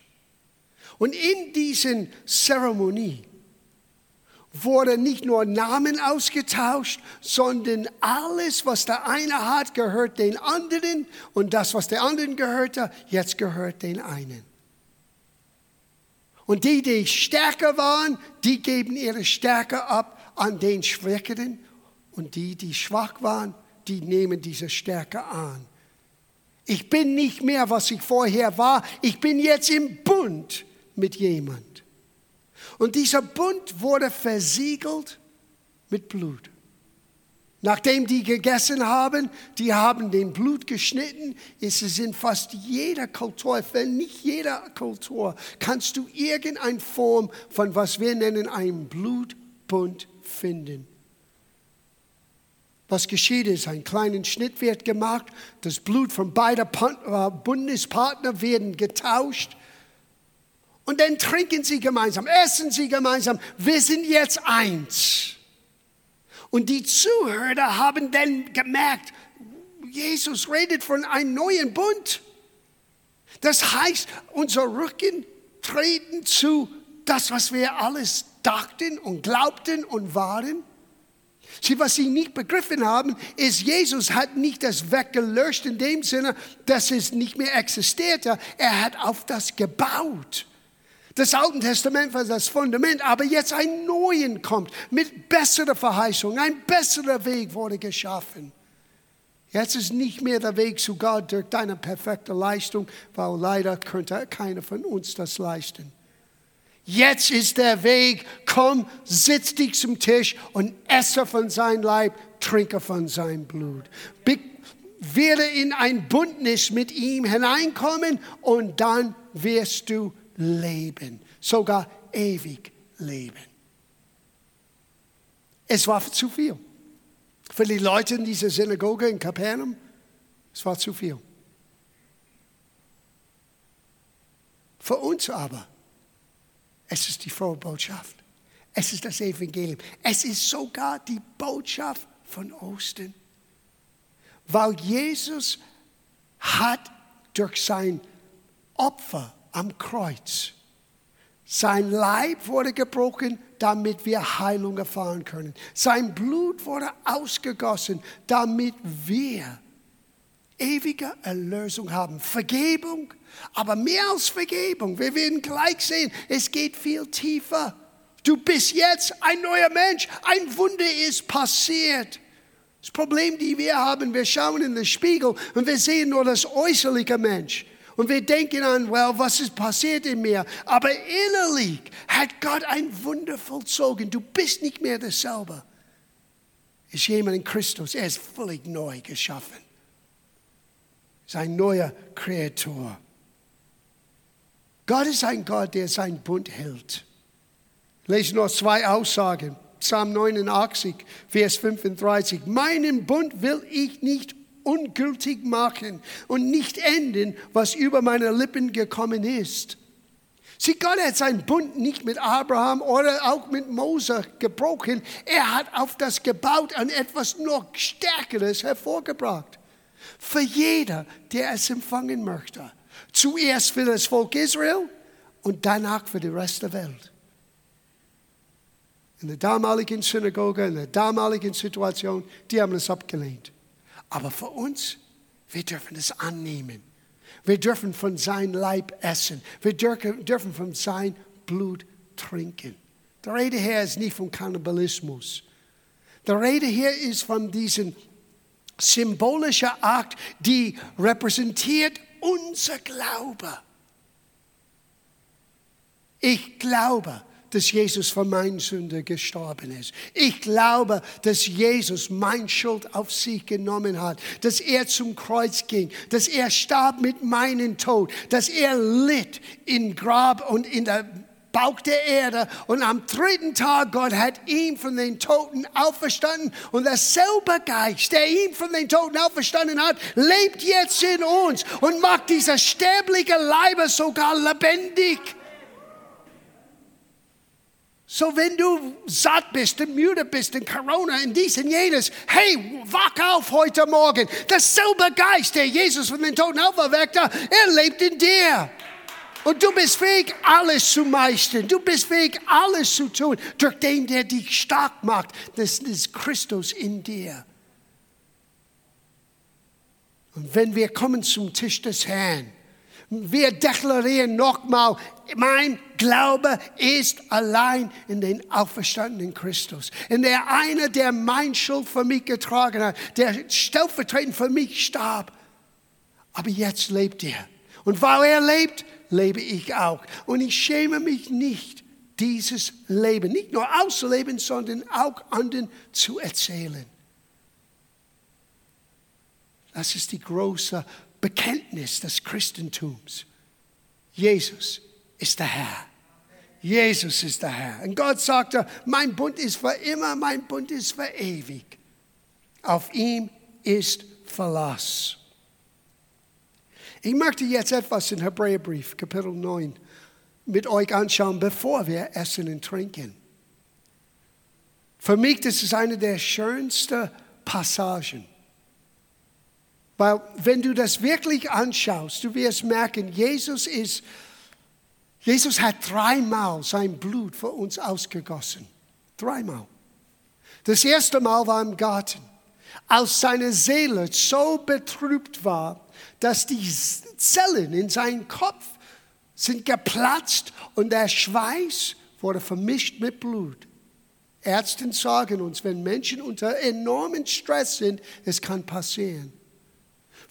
Und 0.98 1.16
in 1.16 1.52
diesen 1.52 2.12
Zeremonie 2.26 3.24
wurde 4.52 4.98
nicht 4.98 5.24
nur 5.24 5.44
Namen 5.44 5.98
ausgetauscht, 6.00 7.00
sondern 7.20 7.88
alles, 8.00 8.66
was 8.66 8.84
der 8.84 9.08
eine 9.08 9.34
hat, 9.34 9.74
gehört 9.74 10.18
den 10.18 10.36
anderen 10.36 11.06
und 11.32 11.54
das, 11.54 11.74
was 11.74 11.88
der 11.88 12.02
anderen 12.02 12.36
gehörte, 12.36 12.90
jetzt 13.08 13.38
gehört 13.38 13.82
den 13.82 14.00
einen. 14.00 14.44
Und 16.46 16.64
die, 16.64 16.82
die 16.82 17.06
stärker 17.06 17.78
waren, 17.78 18.18
die 18.44 18.60
geben 18.60 18.96
ihre 18.96 19.24
Stärke 19.24 19.86
ab 19.86 20.32
an 20.34 20.58
den 20.58 20.82
Schwächeren 20.82 21.58
und 22.12 22.34
die, 22.34 22.56
die 22.56 22.74
schwach 22.74 23.22
waren, 23.22 23.54
die 23.88 24.00
nehmen 24.00 24.40
diese 24.40 24.68
Stärke 24.68 25.24
an. 25.24 25.64
Ich 26.64 26.90
bin 26.90 27.14
nicht 27.14 27.42
mehr, 27.42 27.70
was 27.70 27.90
ich 27.90 28.02
vorher 28.02 28.56
war. 28.58 28.84
Ich 29.00 29.18
bin 29.18 29.38
jetzt 29.38 29.70
im 29.70 30.02
Bund 30.04 30.64
mit 30.94 31.16
jemand. 31.16 31.82
Und 32.78 32.94
dieser 32.94 33.22
Bund 33.22 33.80
wurde 33.80 34.10
versiegelt 34.10 35.18
mit 35.90 36.08
Blut. 36.08 36.50
Nachdem 37.64 38.08
die 38.08 38.24
gegessen 38.24 38.84
haben, 38.84 39.30
die 39.56 39.72
haben 39.72 40.10
den 40.10 40.32
Blut 40.32 40.66
geschnitten, 40.66 41.36
ist 41.60 41.82
es 41.82 42.00
in 42.00 42.12
fast 42.12 42.52
jeder 42.54 43.06
Kultur, 43.06 43.62
wenn 43.72 43.96
nicht 43.96 44.24
jeder 44.24 44.68
Kultur, 44.76 45.36
kannst 45.60 45.96
du 45.96 46.08
irgendeine 46.12 46.80
Form 46.80 47.30
von 47.50 47.72
was 47.76 48.00
wir 48.00 48.16
nennen 48.16 48.48
einem 48.48 48.88
Blutbund 48.88 50.08
finden. 50.22 50.88
Was 52.88 53.06
geschieht 53.06 53.46
ist, 53.46 53.68
ein 53.68 53.84
kleiner 53.84 54.24
Schnitt 54.24 54.60
wird 54.60 54.84
gemacht, 54.84 55.26
das 55.60 55.78
Blut 55.78 56.12
von 56.12 56.34
beiden 56.34 56.66
äh, 56.66 57.30
Bundespartnern 57.30 58.42
werden 58.42 58.76
getauscht 58.76 59.56
und 60.84 61.00
dann 61.00 61.18
trinken 61.18 61.64
sie 61.64 61.80
gemeinsam, 61.80 62.26
essen 62.26 62.70
sie 62.70 62.88
gemeinsam. 62.88 63.38
Wir 63.58 63.80
sind 63.80 64.04
jetzt 64.06 64.40
eins. 64.44 65.36
Und 66.50 66.68
die 66.68 66.82
Zuhörer 66.82 67.78
haben 67.78 68.10
dann 68.10 68.52
gemerkt, 68.52 69.12
Jesus 69.90 70.50
redet 70.50 70.82
von 70.82 71.04
einem 71.04 71.34
neuen 71.34 71.72
Bund. 71.72 72.20
Das 73.40 73.72
heißt, 73.74 74.08
unser 74.32 74.64
Rücken 74.64 75.24
treten 75.62 76.26
zu 76.26 76.68
das, 77.04 77.30
was 77.30 77.52
wir 77.52 77.76
alles 77.76 78.26
dachten 78.42 78.98
und 78.98 79.22
glaubten 79.22 79.84
und 79.84 80.14
waren. 80.14 80.62
Sie, 81.60 81.78
was 81.78 81.94
sie 81.94 82.08
nicht 82.08 82.34
begriffen 82.34 82.84
haben, 82.84 83.16
ist, 83.36 83.62
Jesus 83.62 84.10
hat 84.10 84.36
nicht 84.36 84.62
das 84.62 84.90
weggelöscht 84.90 85.66
in 85.66 85.78
dem 85.78 86.02
Sinne, 86.02 86.34
dass 86.66 86.90
es 86.90 87.12
nicht 87.12 87.36
mehr 87.36 87.54
existierte. 87.56 88.38
Er 88.58 88.80
hat 88.82 88.98
auf 88.98 89.26
das 89.26 89.54
gebaut. 89.54 90.46
Das 91.14 91.34
Alte 91.34 91.60
Testament 91.60 92.14
war 92.14 92.24
das 92.24 92.48
Fundament, 92.48 93.04
aber 93.04 93.24
jetzt 93.24 93.52
ein 93.52 93.84
neuen 93.84 94.40
kommt 94.40 94.70
mit 94.90 95.28
besserer 95.28 95.74
Verheißung. 95.74 96.38
Ein 96.38 96.62
besserer 96.66 97.24
Weg 97.24 97.52
wurde 97.54 97.78
geschaffen. 97.78 98.52
Jetzt 99.50 99.76
ist 99.76 99.92
nicht 99.92 100.22
mehr 100.22 100.40
der 100.40 100.56
Weg 100.56 100.80
zu 100.80 100.96
Gott 100.96 101.30
durch 101.30 101.44
deine 101.44 101.76
perfekte 101.76 102.32
Leistung, 102.32 102.86
weil 103.14 103.38
leider 103.38 103.76
könnte 103.76 104.26
keiner 104.28 104.62
von 104.62 104.84
uns 104.84 105.14
das 105.14 105.36
leisten. 105.36 105.92
Jetzt 106.84 107.30
ist 107.30 107.58
der 107.58 107.82
Weg, 107.82 108.24
komm, 108.46 108.86
sitz 109.04 109.54
dich 109.54 109.74
zum 109.74 109.98
Tisch 109.98 110.36
und 110.52 110.72
esse 110.88 111.26
von 111.26 111.50
seinem 111.50 111.82
Leib, 111.82 112.14
trinke 112.40 112.80
von 112.80 113.06
seinem 113.06 113.44
Blut. 113.44 113.84
Be 114.24 114.38
werde 115.14 115.42
in 115.42 115.72
ein 115.72 116.06
Bündnis 116.08 116.70
mit 116.70 116.92
ihm 116.92 117.24
hineinkommen 117.24 118.20
und 118.40 118.80
dann 118.80 119.16
wirst 119.32 119.90
du 119.90 120.12
leben, 120.36 121.20
sogar 121.40 121.90
ewig 122.12 122.72
leben. 122.98 123.52
Es 125.66 125.86
war 125.86 126.00
zu 126.00 126.28
viel. 126.28 126.58
Für 127.50 127.64
die 127.64 127.78
Leute 127.78 128.14
in 128.16 128.24
dieser 128.24 128.50
Synagoge 128.50 129.08
in 129.08 129.18
Kapernaum, 129.18 129.76
es 130.52 130.64
war 130.64 130.78
zu 130.78 130.92
viel. 130.92 131.18
Für 134.78 134.96
uns 134.96 135.30
aber, 135.30 135.66
es 136.88 137.08
ist 137.08 137.24
die 137.24 137.30
frohe 137.30 137.56
Botschaft. 137.56 138.16
Es 138.74 138.92
ist 138.92 139.04
das 139.04 139.20
Evangelium. 139.20 139.78
Es 140.02 140.24
ist 140.24 140.48
sogar 140.48 140.98
die 140.98 141.20
Botschaft 141.38 142.08
von 142.24 142.52
Ostern. 142.52 143.14
Weil 144.48 144.74
Jesus 144.80 145.58
hat 146.40 146.90
durch 147.34 147.62
sein 147.62 148.00
Opfer 148.74 149.32
am 149.52 149.76
Kreuz. 149.78 150.52
Sein 151.44 151.90
Leib 151.90 152.46
wurde 152.46 152.72
gebrochen, 152.72 153.38
damit 153.58 154.06
wir 154.06 154.38
Heilung 154.38 154.78
erfahren 154.78 155.24
können. 155.24 155.54
Sein 155.74 156.14
Blut 156.14 156.64
wurde 156.64 156.90
ausgegossen, 157.04 158.02
damit 158.26 158.74
wir 158.82 159.60
ewige 160.58 161.12
Erlösung 161.22 161.92
haben. 161.92 162.20
Vergebung, 162.20 163.12
aber 163.54 163.76
mehr 163.76 164.02
als 164.10 164.28
Vergebung. 164.28 164.98
Wir 164.98 165.14
werden 165.14 165.42
gleich 165.42 165.80
sehen, 165.80 166.10
es 166.28 166.50
geht 166.50 166.76
viel 166.76 167.06
tiefer. 167.06 167.76
Du 168.24 168.36
bist 168.36 168.72
jetzt 168.72 169.12
ein 169.20 169.42
neuer 169.42 169.68
Mensch. 169.70 170.08
Ein 170.22 170.56
Wunder 170.56 170.90
ist 171.08 171.26
passiert. 171.26 172.20
Das 172.80 172.90
Problem, 172.90 173.38
die 173.38 173.58
wir 173.58 173.76
haben, 173.76 174.14
wir 174.14 174.24
schauen 174.24 174.62
in 174.62 174.74
den 174.74 174.84
Spiegel 174.84 175.34
und 175.54 175.66
wir 175.66 175.78
sehen 175.78 176.08
nur 176.08 176.24
das 176.24 176.46
äußerliche 176.46 177.18
Mensch. 177.18 177.66
Und 177.96 178.08
wir 178.08 178.24
denken 178.24 178.62
an, 178.62 178.90
well, 178.90 179.12
was 179.16 179.40
ist 179.40 179.54
passiert 179.54 180.06
in 180.06 180.22
mir? 180.22 180.44
Aber 180.64 180.90
innerlich 180.90 181.80
hat 182.08 182.40
Gott 182.40 182.64
ein 182.64 182.90
Wunder 183.04 183.36
vollzogen. 183.36 184.10
Du 184.10 184.20
bist 184.20 184.62
nicht 184.62 184.80
mehr 184.80 184.98
dasselbe. 184.98 185.62
Ist 186.90 187.08
jemand 187.08 187.36
in 187.36 187.44
Christus, 187.44 187.94
er 187.94 188.06
ist 188.06 188.18
völlig 188.18 188.66
neu 188.66 189.00
geschaffen. 189.00 189.58
Ist 191.26 191.36
ein 191.36 191.56
neuer 191.56 191.92
Kreator. 192.14 192.98
Gott 194.86 195.06
ist 195.06 195.24
ein 195.24 195.44
Gott, 195.44 195.74
der 195.74 195.88
sein 195.88 196.20
Bund 196.20 196.50
hält. 196.50 197.04
Lese 198.06 198.34
noch 198.34 198.50
zwei 198.50 198.86
Aussagen. 198.86 199.56
Psalm 199.80 200.12
89, 200.12 200.94
Vers 201.28 201.56
35. 201.56 202.46
Meinen 202.46 203.06
Bund 203.06 203.42
will 203.42 203.66
ich 203.70 204.02
nicht 204.02 204.34
ungültig 204.64 205.44
machen 205.44 206.02
und 206.28 206.50
nicht 206.50 206.78
enden, 206.78 207.36
was 207.52 207.74
über 207.74 208.02
meine 208.02 208.30
Lippen 208.30 208.72
gekommen 208.72 209.24
ist. 209.24 209.76
Sieh, 210.58 210.74
Gott 210.74 211.00
hat 211.04 211.16
seinen 211.16 211.44
Bund 211.44 211.76
nicht 211.76 212.04
mit 212.04 212.18
Abraham 212.18 212.82
oder 212.82 213.24
auch 213.24 213.50
mit 213.50 213.68
Mose 213.68 214.22
gebrochen. 214.38 215.02
Er 215.24 215.56
hat 215.56 215.66
auf 215.74 215.96
das 215.96 216.22
gebaut 216.22 216.78
und 216.78 216.92
etwas 216.92 217.36
noch 217.38 217.74
Stärkeres 217.74 218.62
hervorgebracht. 218.62 219.58
Für 220.20 220.40
jeder, 220.40 221.04
der 221.32 221.54
es 221.54 221.68
empfangen 221.68 222.22
möchte. 222.22 222.70
Zuerst 223.12 223.72
für 223.72 223.84
das 223.84 224.06
Volk 224.06 224.36
Israel 224.36 224.88
und 225.42 225.66
danach 225.66 226.06
für 226.06 226.20
den 226.20 226.32
Rest 226.32 226.62
der 226.62 226.72
Welt. 226.72 227.12
In 229.20 229.28
der 229.28 229.36
damaligen 229.36 230.02
Synagoge, 230.02 230.66
in 230.66 230.74
der 230.76 230.86
damaligen 230.86 231.52
Situation, 231.52 232.22
die 232.50 232.62
haben 232.62 232.74
es 232.74 232.88
abgelehnt. 232.88 233.52
Aber 234.12 234.30
für 234.30 234.50
uns, 234.50 234.98
wir 235.48 235.64
dürfen 235.64 235.96
es 235.96 236.12
annehmen. 236.20 236.82
Wir 237.44 237.58
dürfen 237.58 237.94
von 237.94 238.18
seinem 238.18 238.52
Leib 238.52 238.92
essen. 239.02 239.40
Wir 239.62 239.72
dürfen 239.72 240.52
von 240.52 240.74
seinem 240.74 241.16
Blut 241.46 241.86
trinken. 242.14 242.76
Der 243.24 243.34
Rede 243.34 243.56
hier 243.56 243.80
ist 243.80 243.98
nicht 243.98 244.14
von 244.14 244.30
Kannibalismus. 244.30 245.44
Der 246.26 246.38
Rede 246.38 246.66
hier 246.66 246.94
ist 246.94 247.22
von 247.22 247.50
diesem 247.50 247.96
symbolischen 248.78 249.70
Akt, 249.80 250.18
die 250.40 250.78
repräsentiert 250.98 251.98
unser 252.20 252.80
Glaube. 252.80 253.60
Ich 256.20 256.58
glaube, 256.58 257.22
dass 257.52 257.70
Jesus 257.70 258.10
für 258.10 258.24
meine 258.24 258.60
Sünde 258.60 259.02
gestorben 259.02 259.78
ist. 259.78 259.92
Ich 260.14 260.40
glaube, 260.40 261.02
dass 261.22 261.46
Jesus 261.46 262.10
mein 262.10 262.48
Schuld 262.48 262.94
auf 262.94 263.12
sich 263.12 263.46
genommen 263.46 264.00
hat, 264.00 264.20
dass 264.40 264.60
er 264.60 264.86
zum 264.86 265.14
Kreuz 265.14 265.66
ging, 265.66 265.90
dass 266.08 266.28
er 266.28 266.50
starb 266.50 267.00
mit 267.00 267.22
meinem 267.22 267.78
Tod, 267.78 268.10
dass 268.30 268.48
er 268.48 268.76
litt 268.76 269.40
im 269.66 269.94
Grab 269.94 270.50
und 270.50 270.66
in 270.66 270.84
der 270.84 271.06
Bauch 271.52 271.80
der 271.82 272.02
Erde 272.06 272.48
und 272.66 272.82
am 272.82 273.04
dritten 273.06 273.54
Tag 273.54 273.92
Gott 273.92 274.14
hat 274.14 274.40
ihn 274.48 274.78
von 274.78 274.96
den 274.96 275.18
Toten 275.18 275.66
auferstanden 275.74 276.52
und 276.70 276.84
derselbe 276.84 277.60
Geist, 277.66 278.10
der 278.10 278.26
ihn 278.26 278.54
von 278.54 278.72
den 278.72 278.88
Toten 278.88 279.18
auferstanden 279.18 279.78
hat, 279.78 279.96
lebt 280.14 280.62
jetzt 280.62 281.02
in 281.02 281.22
uns 281.22 281.64
und 281.82 282.00
macht 282.00 282.30
dieser 282.30 282.56
sterbliche 282.56 283.36
Leibe 283.36 283.88
sogar 283.88 284.34
lebendig. 284.34 285.20
So, 288.14 288.36
wenn 288.36 288.58
du 288.58 288.94
satt 289.06 289.54
bist 289.54 289.80
und 289.80 289.94
müde 289.94 290.26
bist 290.26 290.54
in 290.54 290.66
Corona, 290.66 291.22
in 291.22 291.32
dies 291.32 291.56
und 291.56 291.70
jenes, 291.70 292.12
hey, 292.26 292.82
wach 292.84 293.14
auf 293.36 293.50
heute 293.50 293.86
Morgen. 293.86 294.28
Dasselbe 294.48 295.10
Geist, 295.16 295.54
der 295.54 295.66
Jesus 295.66 296.10
von 296.10 296.20
den 296.20 296.36
Toten 296.36 296.58
auferweckte, 296.58 297.20
er 297.20 297.72
lebt 297.72 298.02
in 298.02 298.18
dir. 298.18 298.70
Und 299.44 299.62
du 299.62 299.72
bist 299.72 299.96
fähig, 299.96 300.34
alles 300.42 300.92
zu 300.92 301.06
meistern. 301.06 301.66
Du 301.66 301.80
bist 301.80 302.04
fähig, 302.04 302.38
alles 302.44 302.94
zu 302.94 303.08
tun, 303.08 303.38
durch 303.56 303.78
den, 303.78 304.06
der 304.06 304.24
dich 304.24 304.60
stark 304.60 305.02
macht. 305.02 305.30
Das 305.56 305.78
ist 305.78 306.12
Christus 306.12 306.72
in 306.72 307.02
dir. 307.02 307.46
Und 310.34 310.54
wenn 310.54 310.74
wir 310.74 310.90
kommen 310.90 311.22
zum 311.22 311.50
Tisch 311.54 311.80
des 311.80 312.06
Herrn, 312.06 312.52
wir 313.14 313.52
deklarieren 313.52 314.36
nochmal, 314.36 314.96
mein 315.36 315.78
Glaube 315.98 316.58
ist 316.78 317.30
allein 317.30 317.90
in 318.08 318.22
den 318.22 318.50
auferstandenen 318.50 319.34
Christus. 319.34 319.90
In 320.08 320.22
der 320.22 320.50
eine, 320.50 320.88
der 320.88 321.12
mein 321.12 321.54
Schuld 321.54 321.88
für 321.88 322.04
mich 322.04 322.24
getragen 322.24 322.82
hat, 322.82 322.96
der 323.18 323.50
stellvertretend 323.50 324.34
für 324.34 324.48
mich 324.48 324.86
starb. 324.86 325.30
Aber 326.32 326.48
jetzt 326.48 326.90
lebt 326.90 327.22
er. 327.22 327.46
Und 327.84 328.00
weil 328.00 328.30
er 328.30 328.40
lebt, 328.40 328.86
lebe 329.10 329.42
ich 329.42 329.74
auch. 329.74 330.00
Und 330.24 330.40
ich 330.40 330.54
schäme 330.54 330.98
mich 330.98 331.28
nicht, 331.28 331.84
dieses 332.18 332.72
Leben 332.88 333.30
nicht 333.30 333.52
nur 333.52 333.66
auszuleben, 333.82 334.38
sondern 334.38 334.84
auch 334.88 335.22
anderen 335.30 335.68
zu 335.92 336.18
erzählen. 336.18 336.86
Das 339.74 339.94
ist 339.94 340.12
die 340.12 340.18
große 340.18 340.84
Bekenntnis 341.22 342.00
des 342.00 342.22
Christentums. 342.22 343.24
Jesus 344.12 344.82
ist 345.18 345.38
der 345.38 345.46
Herr. 345.46 345.86
Jesus 346.60 347.22
ist 347.22 347.42
der 347.42 347.50
Herr. 347.50 347.84
Und 347.84 347.94
Gott 347.94 348.20
sagte, 348.20 348.66
mein 348.84 349.14
Bund 349.14 349.38
ist 349.38 349.56
für 349.56 349.72
immer, 349.72 350.14
mein 350.16 350.46
Bund 350.46 350.70
ist 350.70 350.92
für 350.92 351.06
ewig. 351.06 351.78
Auf 352.62 352.92
ihm 352.92 353.30
ist 353.62 354.04
Verlass. 354.26 355.16
Ich 357.02 357.14
möchte 357.14 357.44
jetzt 357.44 357.72
etwas 357.72 358.10
in 358.12 358.20
Hebräerbrief, 358.20 358.96
Kapitel 358.96 359.32
9, 359.32 359.74
mit 360.46 360.66
euch 360.66 360.92
anschauen, 360.92 361.38
bevor 361.38 361.86
wir 361.86 362.10
essen 362.14 362.48
und 362.48 362.64
trinken. 362.64 363.14
Für 364.98 365.16
mich 365.16 365.40
das 365.40 365.62
ist 365.62 365.74
eine 365.74 365.96
der 365.96 366.18
schönsten 366.18 367.10
Passagen. 367.44 368.24
Weil 369.96 370.20
wenn 370.36 370.62
du 370.62 370.74
das 370.74 371.02
wirklich 371.02 371.50
anschaust, 371.50 372.24
du 372.24 372.34
wirst 372.34 372.64
merken, 372.64 373.12
Jesus 373.12 373.66
ist, 373.66 374.02
Jesus 375.20 375.60
hat 375.60 375.76
dreimal 375.88 376.62
sein 376.62 376.98
Blut 376.98 377.36
für 377.36 377.50
uns 377.50 377.78
ausgegossen. 377.78 378.66
Dreimal. 379.16 379.66
Das 380.64 380.84
erste 380.84 381.20
Mal 381.20 381.46
war 381.46 381.62
im 381.62 381.76
Garten, 381.76 382.20
als 382.88 383.20
seine 383.20 383.52
Seele 383.52 384.08
so 384.12 384.58
betrübt 384.58 385.44
war, 385.44 385.86
dass 386.20 386.46
die 386.46 386.68
Zellen 387.16 387.72
in 387.72 387.88
seinem 387.88 388.26
Kopf 388.26 388.64
sind 389.34 389.64
geplatzt 389.64 390.52
und 390.74 390.90
der 390.92 391.08
Schweiß 391.08 391.96
wurde 392.20 392.40
vermischt 392.40 393.00
mit 393.00 393.20
Blut. 393.20 393.66
Ärzte 394.40 394.92
sagen 394.92 395.40
uns, 395.40 395.62
wenn 395.62 395.82
Menschen 395.82 396.20
unter 396.20 396.58
enormen 396.58 397.26
Stress 397.26 397.76
sind, 397.76 398.00
es 398.24 398.40
kann 398.40 398.64
passieren. 398.64 399.32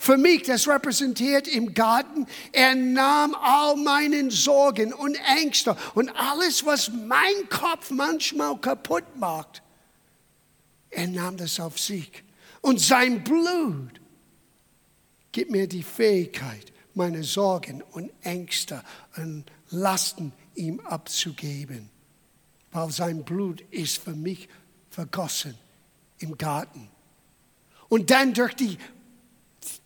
Für 0.01 0.17
mich, 0.17 0.41
das 0.41 0.67
repräsentiert 0.67 1.47
im 1.47 1.75
Garten, 1.75 2.25
er 2.53 2.73
nahm 2.73 3.35
all 3.35 3.75
meinen 3.75 4.31
Sorgen 4.31 4.93
und 4.93 5.15
Ängste 5.37 5.77
und 5.93 6.09
alles, 6.15 6.65
was 6.65 6.89
mein 6.89 7.47
Kopf 7.49 7.91
manchmal 7.91 8.57
kaputt 8.57 9.03
macht. 9.19 9.61
Er 10.89 11.05
nahm 11.05 11.37
das 11.37 11.59
auf 11.59 11.77
sich. 11.77 12.23
Und 12.61 12.79
sein 12.79 13.23
Blut 13.23 14.01
gibt 15.31 15.51
mir 15.51 15.67
die 15.67 15.83
Fähigkeit, 15.83 16.73
meine 16.95 17.23
Sorgen 17.23 17.83
und 17.91 18.09
Ängste 18.21 18.83
und 19.17 19.43
Lasten 19.69 20.33
ihm 20.55 20.79
abzugeben. 20.79 21.91
Weil 22.71 22.89
sein 22.89 23.23
Blut 23.23 23.61
ist 23.69 23.99
für 23.99 24.15
mich 24.15 24.49
vergossen 24.89 25.53
im 26.17 26.39
Garten. 26.39 26.89
Und 27.87 28.09
dann 28.09 28.33
durch 28.33 28.55
die, 28.55 28.79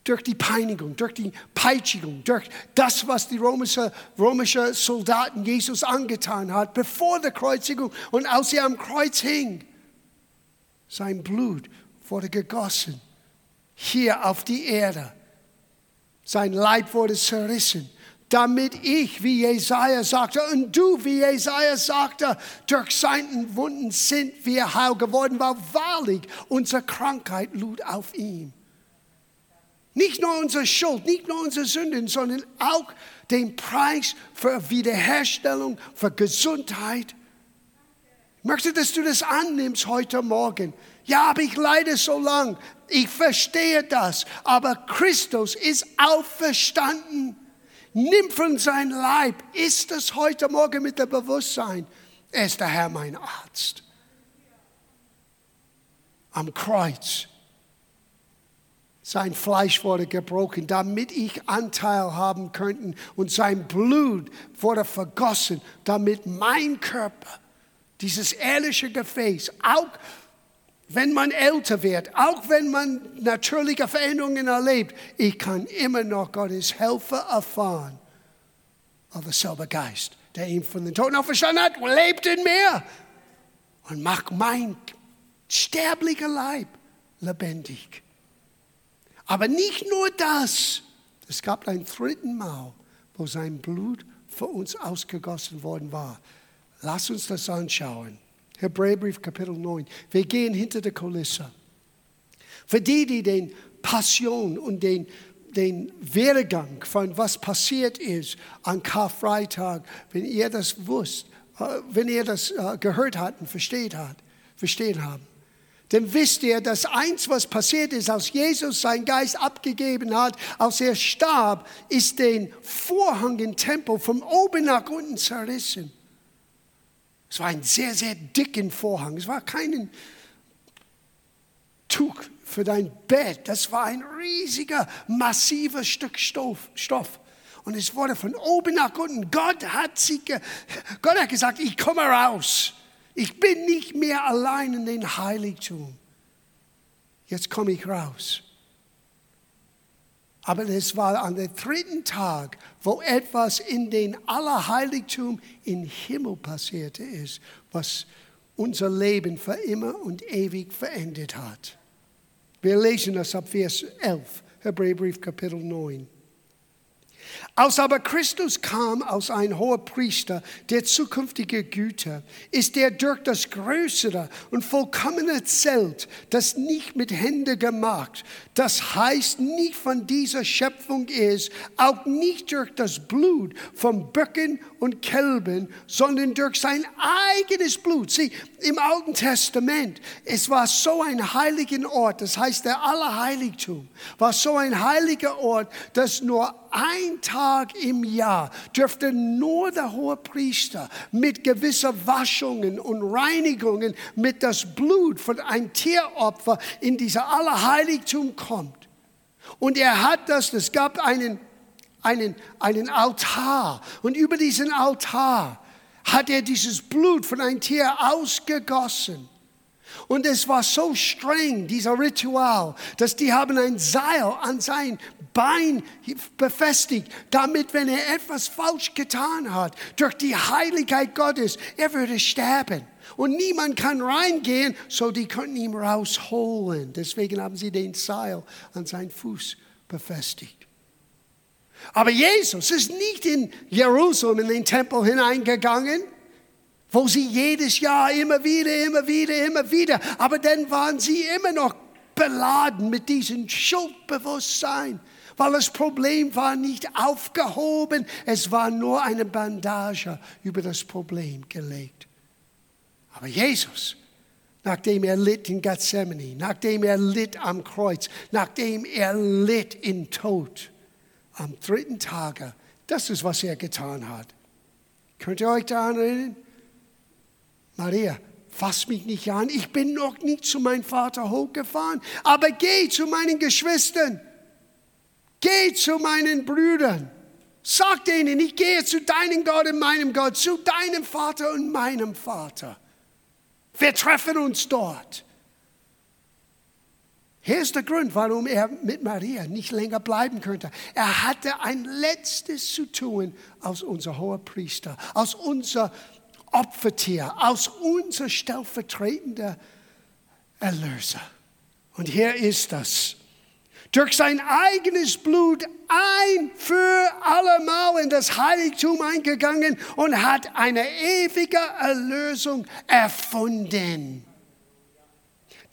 durch 0.06 0.24
die 0.24 0.36
Peinigung, 0.36 0.96
durch 0.96 1.14
die 1.14 1.34
Peitschigung, 1.54 2.24
durch 2.24 2.50
das, 2.74 3.06
was 3.06 3.28
die 3.28 3.38
römische, 3.38 3.92
römische 4.18 4.74
Soldaten 4.74 5.44
Jesus 5.44 5.84
angetan 5.84 6.54
hat, 6.54 6.74
bevor 6.74 7.20
der 7.20 7.32
Kreuzigung 7.32 7.92
und 8.12 8.26
als 8.26 8.54
er 8.54 8.66
am 8.66 8.78
Kreuz 8.78 9.20
hing, 9.20 9.66
sein 10.88 11.22
Blut 11.22 11.70
wurde 12.08 12.30
gegossen 12.30 13.02
hier 13.74 14.26
auf 14.26 14.46
die 14.46 14.68
Erde 14.68 15.12
sein 16.26 16.54
Leib 16.54 16.94
wurde 16.94 17.14
zerrissen, 17.14 17.88
damit 18.30 18.84
ich, 18.84 19.22
wie 19.22 19.42
Jesaja 19.42 20.04
sagte, 20.04 20.42
und 20.52 20.76
du, 20.76 20.98
wie 21.06 21.20
Jesaja 21.20 21.78
sagte, 21.78 22.36
durch 22.66 22.90
seinen 22.98 23.56
Wunden 23.56 23.92
sind 23.92 24.34
wir 24.44 24.74
heil 24.74 24.96
geworden, 24.96 25.40
weil 25.40 25.56
wahrlich 25.72 26.22
unsere 26.50 26.82
Krankheit 26.82 27.52
lud 27.54 27.84
auf 27.86 28.16
ihm. 28.16 28.52
Nicht 29.96 30.22
nur 30.22 30.38
unsere 30.40 30.66
Schuld, 30.66 31.06
nicht 31.06 31.28
nur 31.28 31.42
unsere 31.42 31.66
Sünden, 31.66 32.08
sondern 32.08 32.44
auch 32.60 32.94
den 33.32 33.56
Preis 33.56 34.14
für 34.34 34.70
Wiederherstellung, 34.70 35.78
für 35.96 36.12
Gesundheit. 36.12 37.16
Ich 38.38 38.44
möchte, 38.44 38.74
dass 38.74 38.92
du 38.92 39.04
das 39.04 39.24
annimmst 39.24 39.88
heute 39.88 40.22
Morgen. 40.22 40.74
Ja, 41.06 41.30
aber 41.30 41.42
ich 41.42 41.56
leide 41.56 41.96
so 41.96 42.20
lang. 42.20 42.58
Ich 42.90 43.08
verstehe 43.08 43.84
das. 43.84 44.26
Aber 44.44 44.76
Christus 44.76 45.56
ist 45.56 45.88
auferstanden. 45.98 47.38
Nimm 47.94 48.30
von 48.32 48.58
seinem 48.58 48.92
Leib. 48.92 49.42
Ist 49.54 49.92
es 49.92 50.14
heute 50.14 50.50
Morgen 50.50 50.84
mit 50.84 51.00
dem 51.00 51.08
Bewusstsein? 51.08 51.88
Er 52.32 52.48
ist 52.48 52.60
der 52.60 52.68
Herr, 52.68 52.90
mein 52.90 53.16
Arzt. 53.16 53.82
Am 56.32 56.54
Kreuz. 56.54 57.30
Sein 59.08 59.36
Fleisch 59.36 59.84
wurde 59.84 60.08
gebrochen, 60.08 60.66
damit 60.66 61.12
ich 61.12 61.48
Anteil 61.48 62.16
haben 62.16 62.52
könnte. 62.54 62.98
Und 63.16 63.32
sein 63.32 63.68
Blut 63.68 64.32
wurde 64.60 64.84
vergossen, 64.84 65.62
damit 65.84 66.26
mein 66.26 66.80
Körper, 66.80 67.40
dieses 68.02 68.34
ehrliche 68.34 68.92
Gefäß, 68.92 69.52
auch 69.62 69.90
wenn 70.88 71.14
man 71.14 71.30
älter 71.30 71.84
wird, 71.84 72.16
auch 72.16 72.50
wenn 72.50 72.72
man 72.72 73.00
natürliche 73.20 73.88
Veränderungen 73.88 74.48
erlebt, 74.48 74.96
ich 75.18 75.38
kann 75.38 75.68
immer 75.68 76.04
noch 76.04 76.32
Gottes 76.32 76.80
Helfer 76.80 77.28
erfahren. 77.32 78.00
Aber 79.12 79.26
derselbe 79.26 79.68
Geist, 79.68 80.18
der 80.34 80.48
ihn 80.48 80.64
von 80.64 80.84
den 80.84 80.96
Toten 80.96 81.16
auferstanden 81.16 81.64
hat, 81.64 81.74
lebt 81.80 82.26
in 82.26 82.44
mir 82.44 82.84
und 83.88 84.02
macht 84.02 84.32
mein 84.32 84.76
sterblicher 85.48 86.28
Leib 86.28 86.70
lebendig. 87.20 88.02
Aber 89.26 89.48
nicht 89.48 89.86
nur 89.90 90.10
das. 90.12 90.82
Es 91.28 91.42
gab 91.42 91.68
ein 91.68 91.86
dritten 91.86 92.38
Mal, 92.38 92.74
wo 93.16 93.26
sein 93.26 93.58
Blut 93.60 94.06
für 94.28 94.46
uns 94.46 94.76
ausgegossen 94.76 95.64
worden 95.64 95.92
war. 95.92 96.20
Lass 96.82 97.10
uns 97.10 97.28
das 97.28 97.50
anschauen. 97.50 98.20
Hebräerbrief 98.60 99.22
Kapitel 99.22 99.56
9. 99.56 99.86
Wir 100.12 100.26
gehen 100.26 100.54
hinter 100.54 100.82
der 100.82 100.92
Kulisse. 100.92 101.52
Für 102.68 102.82
die, 102.82 103.06
die 103.06 103.24
den 103.24 103.54
Passion 103.82 104.58
und 104.58 104.82
den, 104.82 105.08
den 105.56 105.92
Werdegang 106.02 106.84
von 106.84 107.18
was 107.18 107.38
passiert 107.38 107.98
ist 107.98 108.38
an 108.64 108.82
Karfreitag, 108.82 109.84
wenn 110.12 110.26
ihr 110.26 110.50
das 110.50 110.88
wusst, 110.88 111.28
äh, 111.60 111.66
wenn 111.90 112.08
ihr 112.08 112.24
das 112.24 112.52
äh, 112.52 112.78
gehört 112.80 113.18
habt 113.18 113.42
und 113.42 113.48
versteht 113.48 113.96
habt, 113.96 114.24
verstehen 114.56 115.04
haben, 115.04 115.26
dann 115.90 116.12
wisst 116.14 116.42
ihr, 116.44 116.62
dass 116.62 116.86
eins, 116.86 117.30
was 117.30 117.46
passiert 117.46 117.94
ist, 117.94 118.10
als 118.10 118.32
Jesus 118.32 118.82
seinen 118.82 119.06
Geist 119.06 119.40
abgegeben 119.40 120.16
hat, 120.18 120.36
als 120.58 120.82
er 120.82 120.96
starb, 120.96 121.68
ist 121.90 122.18
den 122.18 122.52
Vorhang 122.62 123.38
im 123.40 123.56
Tempel 123.56 124.00
von 124.00 124.24
oben 124.24 124.66
nach 124.66 124.90
unten 124.90 125.18
zerrissen. 125.18 125.92
Es 127.30 127.40
war 127.40 127.48
ein 127.48 127.64
sehr, 127.64 127.94
sehr 127.94 128.16
dicken 128.16 128.72
Vorhang. 128.72 129.18
Es 129.18 129.28
war 129.28 129.42
kein 129.42 129.90
Tuch 131.88 132.16
für 132.44 132.64
dein 132.64 132.92
Bett. 133.08 133.48
Das 133.48 133.72
war 133.72 133.86
ein 133.86 134.04
riesiger, 134.20 134.88
massiver 135.08 135.84
Stück 135.84 136.18
Stoff. 136.18 136.70
Stoff. 136.74 137.20
Und 137.64 137.76
es 137.76 137.94
wurde 137.94 138.16
von 138.16 138.36
oben 138.36 138.76
nach 138.76 138.98
unten. 138.98 139.30
Gott 139.30 139.64
hat, 139.66 139.98
sie 140.00 140.22
Gott 141.02 141.20
hat 141.20 141.30
gesagt, 141.30 141.60
ich 141.60 141.78
komme 141.78 142.02
raus. 142.02 142.74
Ich 143.16 143.40
bin 143.40 143.66
nicht 143.66 143.96
mehr 143.96 144.26
allein 144.26 144.74
in 144.74 144.86
den 144.86 145.18
Heiligtum. 145.18 145.96
Jetzt 147.28 147.50
komme 147.50 147.72
ich 147.72 147.88
raus. 147.88 148.44
Aber 150.44 150.68
es 150.70 150.96
war 150.96 151.24
an 151.24 151.36
dem 151.36 151.56
dritten 151.56 152.04
Tag, 152.04 152.60
wo 152.82 153.02
etwas 153.02 153.60
in 153.60 153.90
den 153.90 154.16
Allerheiligtum 154.28 155.40
im 155.64 155.86
Himmel 155.86 156.36
passierte 156.36 157.04
ist, 157.04 157.42
was 157.72 158.06
unser 158.56 158.90
Leben 158.90 159.38
für 159.38 159.54
immer 159.54 160.00
und 160.00 160.22
ewig 160.32 160.72
verändert 160.72 161.36
hat. 161.36 161.80
Wir 162.62 162.78
lesen 162.78 163.16
das 163.16 163.34
ab 163.34 163.50
Vers 163.50 163.84
11, 164.02 164.44
Hebräerbrief 164.60 165.20
Kapitel 165.20 165.58
9. 165.58 166.08
Als 167.56 167.80
aber 167.80 168.00
Christus 168.00 168.62
kam 168.62 169.02
als 169.02 169.30
ein 169.30 169.58
hoher 169.58 169.84
Priester 169.84 170.44
der 170.70 170.84
zukünftigen 170.84 171.70
Güter, 171.70 172.24
ist 172.52 172.76
er 172.78 172.92
durch 172.92 173.24
das 173.24 173.50
größere 173.50 174.30
und 174.52 174.64
vollkommene 174.64 175.44
Zelt, 175.44 176.08
das 176.30 176.58
nicht 176.58 176.96
mit 176.96 177.12
Händen 177.12 177.58
gemacht, 177.58 178.24
das 178.56 178.96
heißt 178.96 179.40
nicht 179.40 179.76
von 179.76 180.08
dieser 180.08 180.44
Schöpfung 180.44 181.08
ist, 181.08 181.52
auch 181.78 182.06
nicht 182.06 182.52
durch 182.52 182.74
das 182.76 183.00
Blut 183.00 183.54
von 183.74 184.12
Böcken 184.12 184.60
und 184.80 185.02
Kälben, 185.02 185.70
sondern 185.88 186.34
durch 186.34 186.60
sein 186.60 186.86
eigenes 186.98 187.78
Blut. 187.78 188.12
Sieh, 188.12 188.32
im 188.60 188.80
Alten 188.80 189.14
Testament, 189.14 190.00
es 190.26 190.50
war 190.50 190.68
so 190.68 191.04
ein 191.04 191.34
heiliger 191.34 191.92
Ort, 191.92 192.22
das 192.22 192.38
heißt 192.38 192.66
der 192.66 192.82
Allerheiligtum, 192.84 193.88
war 194.18 194.34
so 194.34 194.58
ein 194.58 194.84
heiliger 194.84 195.38
Ort, 195.40 195.72
dass 195.94 196.22
nur 196.22 196.65
ein 196.76 197.22
Tag 197.22 197.76
im 197.82 198.04
Jahr 198.04 198.52
dürfte 198.76 199.14
nur 199.14 199.72
der 199.72 199.94
hohe 199.94 200.18
Priester 200.18 200.90
mit 201.12 201.44
gewisser 201.44 201.94
Waschungen 202.06 202.80
und 202.80 203.02
Reinigungen 203.02 203.96
mit 204.16 204.44
das 204.44 204.76
Blut 204.76 205.20
von 205.20 205.40
einem 205.40 205.72
Tieropfer 205.72 206.60
in 206.82 206.98
dieser 206.98 207.28
Allerheiligtum 207.28 208.36
kommt. 208.36 208.90
Und 209.60 209.78
er 209.78 210.04
hat 210.04 210.28
das, 210.28 210.54
es 210.54 210.72
gab 210.72 211.00
einen, 211.00 211.40
einen, 212.02 212.36
einen 212.60 212.90
Altar 212.90 213.82
und 214.02 214.18
über 214.18 214.36
diesen 214.36 214.74
Altar 214.74 215.62
hat 216.04 216.30
er 216.30 216.42
dieses 216.42 216.82
Blut 216.82 217.26
von 217.26 217.40
einem 217.42 217.62
Tier 217.62 217.96
ausgegossen. 218.00 219.30
Und 220.08 220.26
es 220.26 220.48
war 220.48 220.64
so 220.64 220.96
streng, 220.96 221.68
dieser 221.68 221.98
Ritual, 221.98 222.76
dass 222.98 223.16
die 223.16 223.34
haben 223.34 223.58
ein 223.58 223.80
Seil 223.80 224.34
an 224.42 224.60
sein 224.62 225.00
Bein 225.34 225.84
befestigt, 226.38 227.12
damit, 227.30 227.74
wenn 227.74 227.90
er 227.90 228.16
etwas 228.16 228.48
falsch 228.48 228.94
getan 228.94 229.54
hat, 229.54 229.76
durch 229.98 230.14
die 230.14 230.34
Heiligkeit 230.34 231.14
Gottes, 231.14 231.58
er 231.76 231.94
würde 231.94 232.20
sterben. 232.20 232.88
Und 233.18 233.32
niemand 233.32 233.76
kann 233.76 234.02
reingehen, 234.02 234.76
so 234.88 235.12
die 235.12 235.28
konnten 235.28 235.58
ihn 235.58 235.76
rausholen. 235.76 236.94
Deswegen 236.94 237.42
haben 237.42 237.58
sie 237.58 237.70
den 237.70 237.94
Seil 237.94 238.44
an 238.74 238.86
seinen 238.86 239.12
Fuß 239.12 239.58
befestigt. 239.90 240.66
Aber 241.94 242.12
Jesus 242.12 242.72
ist 242.72 242.92
nicht 242.92 243.26
in 243.26 243.52
Jerusalem 243.70 244.40
in 244.40 244.48
den 244.48 244.66
Tempel 244.66 245.04
hineingegangen, 245.04 246.02
wo 246.96 247.08
sie 247.10 247.28
jedes 247.28 247.82
Jahr 247.82 248.12
immer 248.12 248.42
wieder, 248.44 248.86
immer 248.86 249.06
wieder, 249.06 249.46
immer 249.46 249.70
wieder, 249.70 250.00
aber 250.18 250.40
dann 250.40 250.72
waren 250.72 250.98
sie 250.98 251.24
immer 251.36 251.52
noch 251.52 251.76
beladen 252.16 252.90
mit 252.90 253.10
diesem 253.10 253.50
Schuldbewusstsein, 253.50 255.02
weil 255.36 255.52
das 255.52 255.70
Problem 255.70 256.34
war 256.34 256.56
nicht 256.56 256.88
aufgehoben, 256.96 258.06
es 258.26 258.50
war 258.50 258.72
nur 258.72 259.04
eine 259.04 259.26
Bandage 259.26 260.18
über 260.44 260.62
das 260.62 260.86
Problem 260.86 261.48
gelegt. 261.50 262.08
Aber 263.14 263.28
Jesus, 263.28 263.98
nachdem 264.64 265.04
er 265.04 265.18
litt 265.18 265.50
in 265.50 265.62
Gethsemane, 265.62 266.36
nachdem 266.38 266.84
er 266.84 266.98
litt 266.98 267.38
am 267.38 267.66
Kreuz, 267.66 268.08
nachdem 268.32 268.86
er 268.86 269.14
litt 269.14 269.74
in 269.74 270.10
Tod, 270.10 270.72
am 271.34 271.60
dritten 271.60 272.00
Tage, 272.00 272.54
das 272.88 273.10
ist, 273.10 273.26
was 273.26 273.44
er 273.44 273.58
getan 273.58 274.08
hat. 274.08 274.28
Könnt 275.20 275.42
ihr 275.42 275.50
euch 275.50 275.66
daran 275.66 275.98
erinnern? 275.98 276.45
Maria, 277.78 278.18
fass 278.50 278.88
mich 278.88 279.06
nicht 279.06 279.30
an, 279.32 279.50
ich 279.50 279.72
bin 279.72 279.94
noch 279.94 280.18
nicht 280.20 280.46
zu 280.46 280.60
meinem 280.60 280.84
Vater 280.84 281.30
hochgefahren, 281.30 282.02
aber 282.24 282.52
geh 282.52 282.88
zu 282.88 283.06
meinen 283.06 283.38
Geschwistern, 283.38 284.22
geh 285.42 285.74
zu 285.74 285.98
meinen 285.98 286.46
Brüdern, 286.46 287.12
sag 287.64 288.06
denen, 288.06 288.40
ich 288.40 288.56
gehe 288.56 288.86
zu 288.86 289.02
deinem 289.02 289.44
Gott 289.44 289.68
und 289.68 289.80
meinem 289.80 290.14
Gott, 290.14 290.38
zu 290.38 290.58
deinem 290.58 291.04
Vater 291.04 291.52
und 291.52 291.72
meinem 291.72 292.16
Vater. 292.16 292.78
Wir 293.78 293.94
treffen 293.94 294.38
uns 294.38 294.70
dort. 294.70 295.26
Hier 297.42 297.60
ist 297.60 297.76
der 297.76 297.84
Grund, 297.84 298.16
warum 298.16 298.48
er 298.48 298.70
mit 298.70 299.04
Maria 299.04 299.46
nicht 299.46 299.72
länger 299.72 300.00
bleiben 300.00 300.42
könnte. 300.42 300.72
Er 300.96 301.28
hatte 301.28 301.60
ein 301.62 301.84
letztes 301.84 302.74
zu 302.74 302.92
tun 302.92 303.36
als 303.60 303.84
unser 303.84 304.18
hoher 304.18 304.40
Priester, 304.40 304.98
als 305.14 305.36
unser 305.36 305.92
Opfertier, 306.56 307.34
als 307.38 307.68
unser 307.68 308.30
stellvertretender 308.30 309.58
Erlöser. 310.60 311.22
Und 311.96 312.08
hier 312.08 312.34
ist 312.34 312.72
das. 312.72 313.18
Durch 313.92 314.16
sein 314.16 314.42
eigenes 314.42 315.18
Blut 315.18 315.64
ein 315.88 316.52
für 316.56 317.12
allemal 317.22 318.04
in 318.04 318.10
das 318.10 318.38
Heiligtum 318.38 319.02
eingegangen 319.02 319.78
und 319.96 320.22
hat 320.22 320.50
eine 320.56 320.86
ewige 320.90 321.60
Erlösung 321.80 322.66
erfunden. 322.88 324.26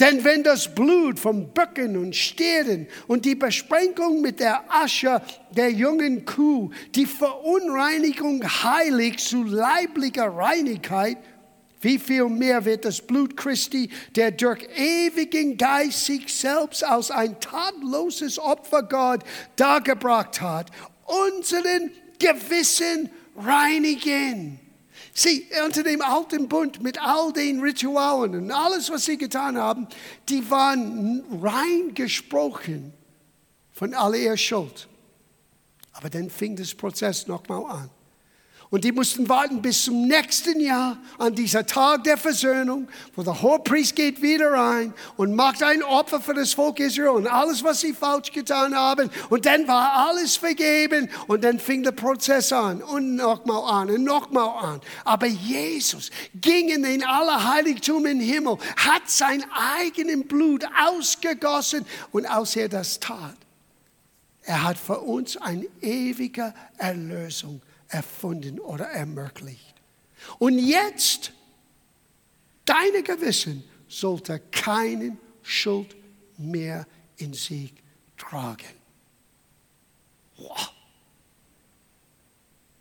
Denn 0.01 0.25
wenn 0.25 0.43
das 0.43 0.75
Blut 0.75 1.19
von 1.19 1.53
Böcken 1.53 1.97
und 1.97 2.17
Stieren 2.17 2.87
und 3.07 3.25
die 3.25 3.35
Besprengung 3.35 4.21
mit 4.21 4.41
der 4.41 4.65
Asche 4.69 5.21
der 5.51 5.71
jungen 5.71 6.25
Kuh 6.25 6.71
die 6.95 7.07
Verunreinigung 7.07 8.43
heiligt 8.43 9.21
zu 9.21 9.45
leiblicher 9.45 10.29
Reinigkeit, 10.29 11.19
wie 11.83 11.99
viel 11.99 12.29
mehr 12.29 12.65
wird 12.65 12.85
das 12.85 13.01
Blut 13.01 13.37
Christi, 13.37 13.91
der 14.15 14.31
durch 14.31 14.67
ewigen 14.77 15.57
Geist 15.57 16.07
sich 16.07 16.33
selbst 16.33 16.85
als 16.85 17.11
ein 17.11 17.39
tatloses 17.41 18.39
Opfer 18.39 18.85
Gott 18.85 19.21
dargebracht 19.57 20.41
hat, 20.41 20.71
unseren 21.05 21.91
Gewissen 22.19 23.11
reinigen. 23.37 24.62
Sie, 25.15 25.47
unter 25.65 25.83
dem 25.83 26.01
alten 26.01 26.49
Bund 26.49 26.83
mit 26.83 27.01
all 27.01 27.33
den 27.33 27.61
Ritualen 27.61 28.35
und 28.35 28.51
alles, 28.51 28.91
was 28.91 29.05
sie 29.05 29.19
getan 29.19 29.59
haben, 29.59 29.87
die 30.29 30.51
waren 30.51 31.23
rein 31.43 31.93
gesprochen 31.95 32.95
von 33.73 33.93
aller 33.93 34.17
ihrer 34.17 34.39
Schuld. 34.39 34.89
Aber 35.93 36.09
dann 36.09 36.31
fing 36.31 36.57
das 36.57 36.75
Prozess 36.75 37.27
nochmal 37.27 37.65
an. 37.71 37.91
Und 38.73 38.85
die 38.85 38.93
mussten 38.93 39.29
warten 39.29 39.61
bis 39.61 39.85
zum 39.85 40.07
nächsten 40.09 40.59
Jahr 40.59 40.97
an 41.19 41.35
dieser 41.35 41.67
Tag 41.67 42.05
der 42.05 42.17
Versöhnung, 42.17 42.89
wo 43.15 43.23
der 43.23 43.43
Hohepriest 43.43 43.95
geht 43.95 44.23
wieder 44.23 44.51
rein 44.51 44.95
und 45.19 45.35
macht 45.35 45.63
ein 45.63 45.83
Opfer 45.83 46.23
für 46.23 46.33
das 46.33 46.55
Volk 46.55 46.81
Israel 46.81 47.11
und 47.11 47.27
alles, 47.27 47.63
was 47.63 47.83
sie 47.83 47.93
falsch 47.93 48.33
getan 48.33 48.75
haben. 48.75 49.11
Und 49.29 49.45
dann 49.45 49.69
war 49.69 50.09
alles 50.09 50.39
vergeben 50.39 51.11
und 51.27 51.45
dann 51.45 51.59
fing 51.59 51.83
der 51.83 51.93
Prozess 51.93 52.51
an 52.51 52.83
und 52.83 53.17
nochmal 53.17 53.83
an 53.83 53.91
und 53.91 54.05
nochmal 54.05 54.65
an. 54.65 54.81
Aber 55.05 55.27
Jesus 55.27 56.11
ging 56.35 56.71
in 56.71 56.83
den 56.83 57.05
Allerheiligtum 57.05 58.07
im 58.07 58.21
Himmel, 58.21 58.57
hat 58.79 59.03
sein 59.05 59.45
eigenes 59.83 60.27
Blut 60.27 60.65
ausgegossen 60.83 61.85
und 62.11 62.25
als 62.25 62.57
er 62.57 62.71
das 62.71 62.99
tat, 62.99 63.37
er 64.45 64.63
hat 64.63 64.79
für 64.79 65.01
uns 65.01 65.37
eine 65.37 65.67
ewige 65.83 66.55
Erlösung 66.79 67.61
erfunden 67.93 68.59
oder 68.59 68.87
ermöglicht. 68.87 69.75
Und 70.39 70.59
jetzt, 70.59 71.33
deine 72.65 73.03
Gewissen 73.03 73.65
sollte 73.89 74.41
keinen 74.51 75.19
Schuld 75.43 75.95
mehr 76.39 76.87
in 77.17 77.35
sich 77.35 77.75
tragen. 78.17 78.75
Wow. 80.37 80.73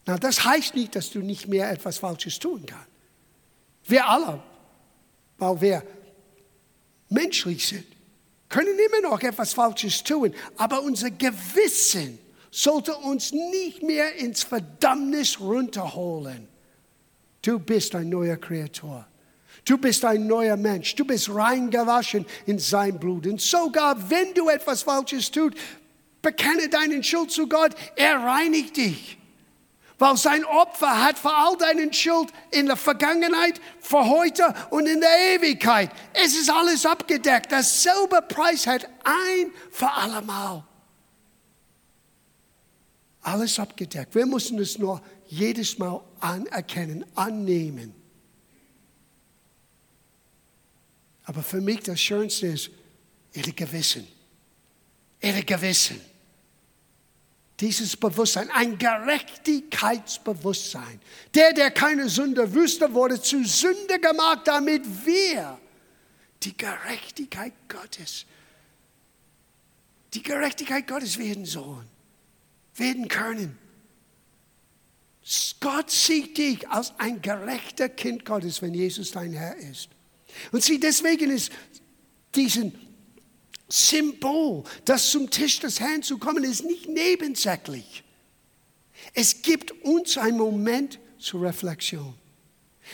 Na, 0.05 0.17
das 0.17 0.43
heißt 0.43 0.75
nicht, 0.75 0.95
dass 0.95 1.11
du 1.11 1.19
nicht 1.19 1.47
mehr 1.47 1.69
etwas 1.69 1.97
Falsches 1.97 2.39
tun 2.39 2.65
kannst. 2.65 2.87
Wir 3.85 4.07
alle, 4.07 4.41
weil 5.37 5.61
wir 5.61 5.83
menschlich 7.09 7.67
sind, 7.67 7.85
können 8.49 8.77
immer 8.79 9.09
noch 9.09 9.21
etwas 9.21 9.53
Falsches 9.53 10.03
tun, 10.03 10.33
aber 10.57 10.81
unser 10.81 11.11
Gewissen 11.11 12.19
sollte 12.51 12.93
uns 12.95 13.31
nicht 13.31 13.81
mehr 13.81 14.15
ins 14.17 14.43
Verdammnis 14.43 15.39
runterholen. 15.39 16.49
Du 17.41 17.57
bist 17.57 17.95
ein 17.95 18.09
neuer 18.09 18.35
Kreator. 18.35 19.07
Du 19.63 19.77
bist 19.77 20.03
ein 20.03 20.27
neuer 20.27 20.57
Mensch. 20.57 20.95
Du 20.95 21.05
bist 21.05 21.33
reingewaschen 21.33 22.25
in 22.45 22.59
sein 22.59 22.99
Blut. 22.99 23.25
Und 23.25 23.41
sogar 23.41 24.09
wenn 24.09 24.33
du 24.33 24.49
etwas 24.49 24.83
Falsches 24.83 25.31
tust, 25.31 25.55
bekenne 26.21 26.67
deinen 26.67 27.03
Schuld 27.03 27.31
zu 27.31 27.47
Gott. 27.47 27.71
Er 27.95 28.17
reinigt 28.17 28.75
dich. 28.77 29.17
Weil 29.97 30.17
sein 30.17 30.43
Opfer 30.45 31.03
hat 31.03 31.19
für 31.19 31.31
all 31.31 31.55
deinen 31.57 31.93
Schuld 31.93 32.29
in 32.49 32.65
der 32.65 32.75
Vergangenheit, 32.75 33.61
für 33.79 34.03
heute 34.03 34.53
und 34.71 34.87
in 34.87 34.99
der 34.99 35.35
Ewigkeit. 35.35 35.91
Es 36.13 36.35
ist 36.35 36.49
alles 36.49 36.85
abgedeckt. 36.85 37.51
Dasselbe 37.51 38.21
Preis 38.27 38.65
hat 38.65 38.85
ein 39.03 39.51
für 39.69 39.91
allemal 39.91 40.63
alles 43.21 43.59
abgedeckt. 43.59 44.15
Wir 44.15 44.25
müssen 44.25 44.57
es 44.59 44.77
nur 44.77 45.01
jedes 45.27 45.77
Mal 45.77 46.01
anerkennen, 46.19 47.05
annehmen. 47.15 47.93
Aber 51.23 51.41
für 51.43 51.61
mich 51.61 51.79
das 51.81 52.01
Schönste 52.01 52.47
ist 52.47 52.71
ihre 53.33 53.53
Gewissen. 53.53 54.07
Ihre 55.21 55.43
Gewissen. 55.43 56.01
Dieses 57.59 57.95
Bewusstsein, 57.95 58.49
ein 58.49 58.75
Gerechtigkeitsbewusstsein. 58.77 60.99
Der, 61.35 61.53
der 61.53 61.69
keine 61.69 62.09
Sünde 62.09 62.51
wüsste, 62.53 62.91
wurde 62.91 63.21
zu 63.21 63.45
Sünde 63.45 63.99
gemacht, 63.99 64.41
damit 64.45 64.81
wir 65.05 65.59
die 66.41 66.57
Gerechtigkeit 66.57 67.53
Gottes, 67.69 68.25
die 70.15 70.23
Gerechtigkeit 70.23 70.87
Gottes 70.87 71.19
werden 71.19 71.45
sollen 71.45 71.87
werden 72.81 73.07
können. 73.07 73.57
Gott 75.61 75.91
sieht 75.91 76.37
dich 76.37 76.67
als 76.67 76.93
ein 76.97 77.21
gerechter 77.21 77.87
Kind 77.87 78.25
Gottes, 78.25 78.61
wenn 78.61 78.73
Jesus 78.73 79.11
dein 79.11 79.31
Herr 79.31 79.55
ist. 79.55 79.89
Und 80.51 80.63
sieh, 80.63 80.79
deswegen 80.79 81.29
ist 81.29 81.51
diesen 82.35 82.73
Symbol, 83.69 84.63
das 84.85 85.11
zum 85.11 85.29
Tisch 85.29 85.59
des 85.59 85.79
Herrn 85.79 86.03
zu 86.03 86.17
kommen, 86.17 86.43
ist 86.43 86.65
nicht 86.65 86.89
nebensächlich. 86.89 88.03
Es 89.13 89.41
gibt 89.41 89.71
uns 89.83 90.17
einen 90.17 90.37
Moment 90.37 90.99
zur 91.19 91.43
Reflexion. 91.43 92.15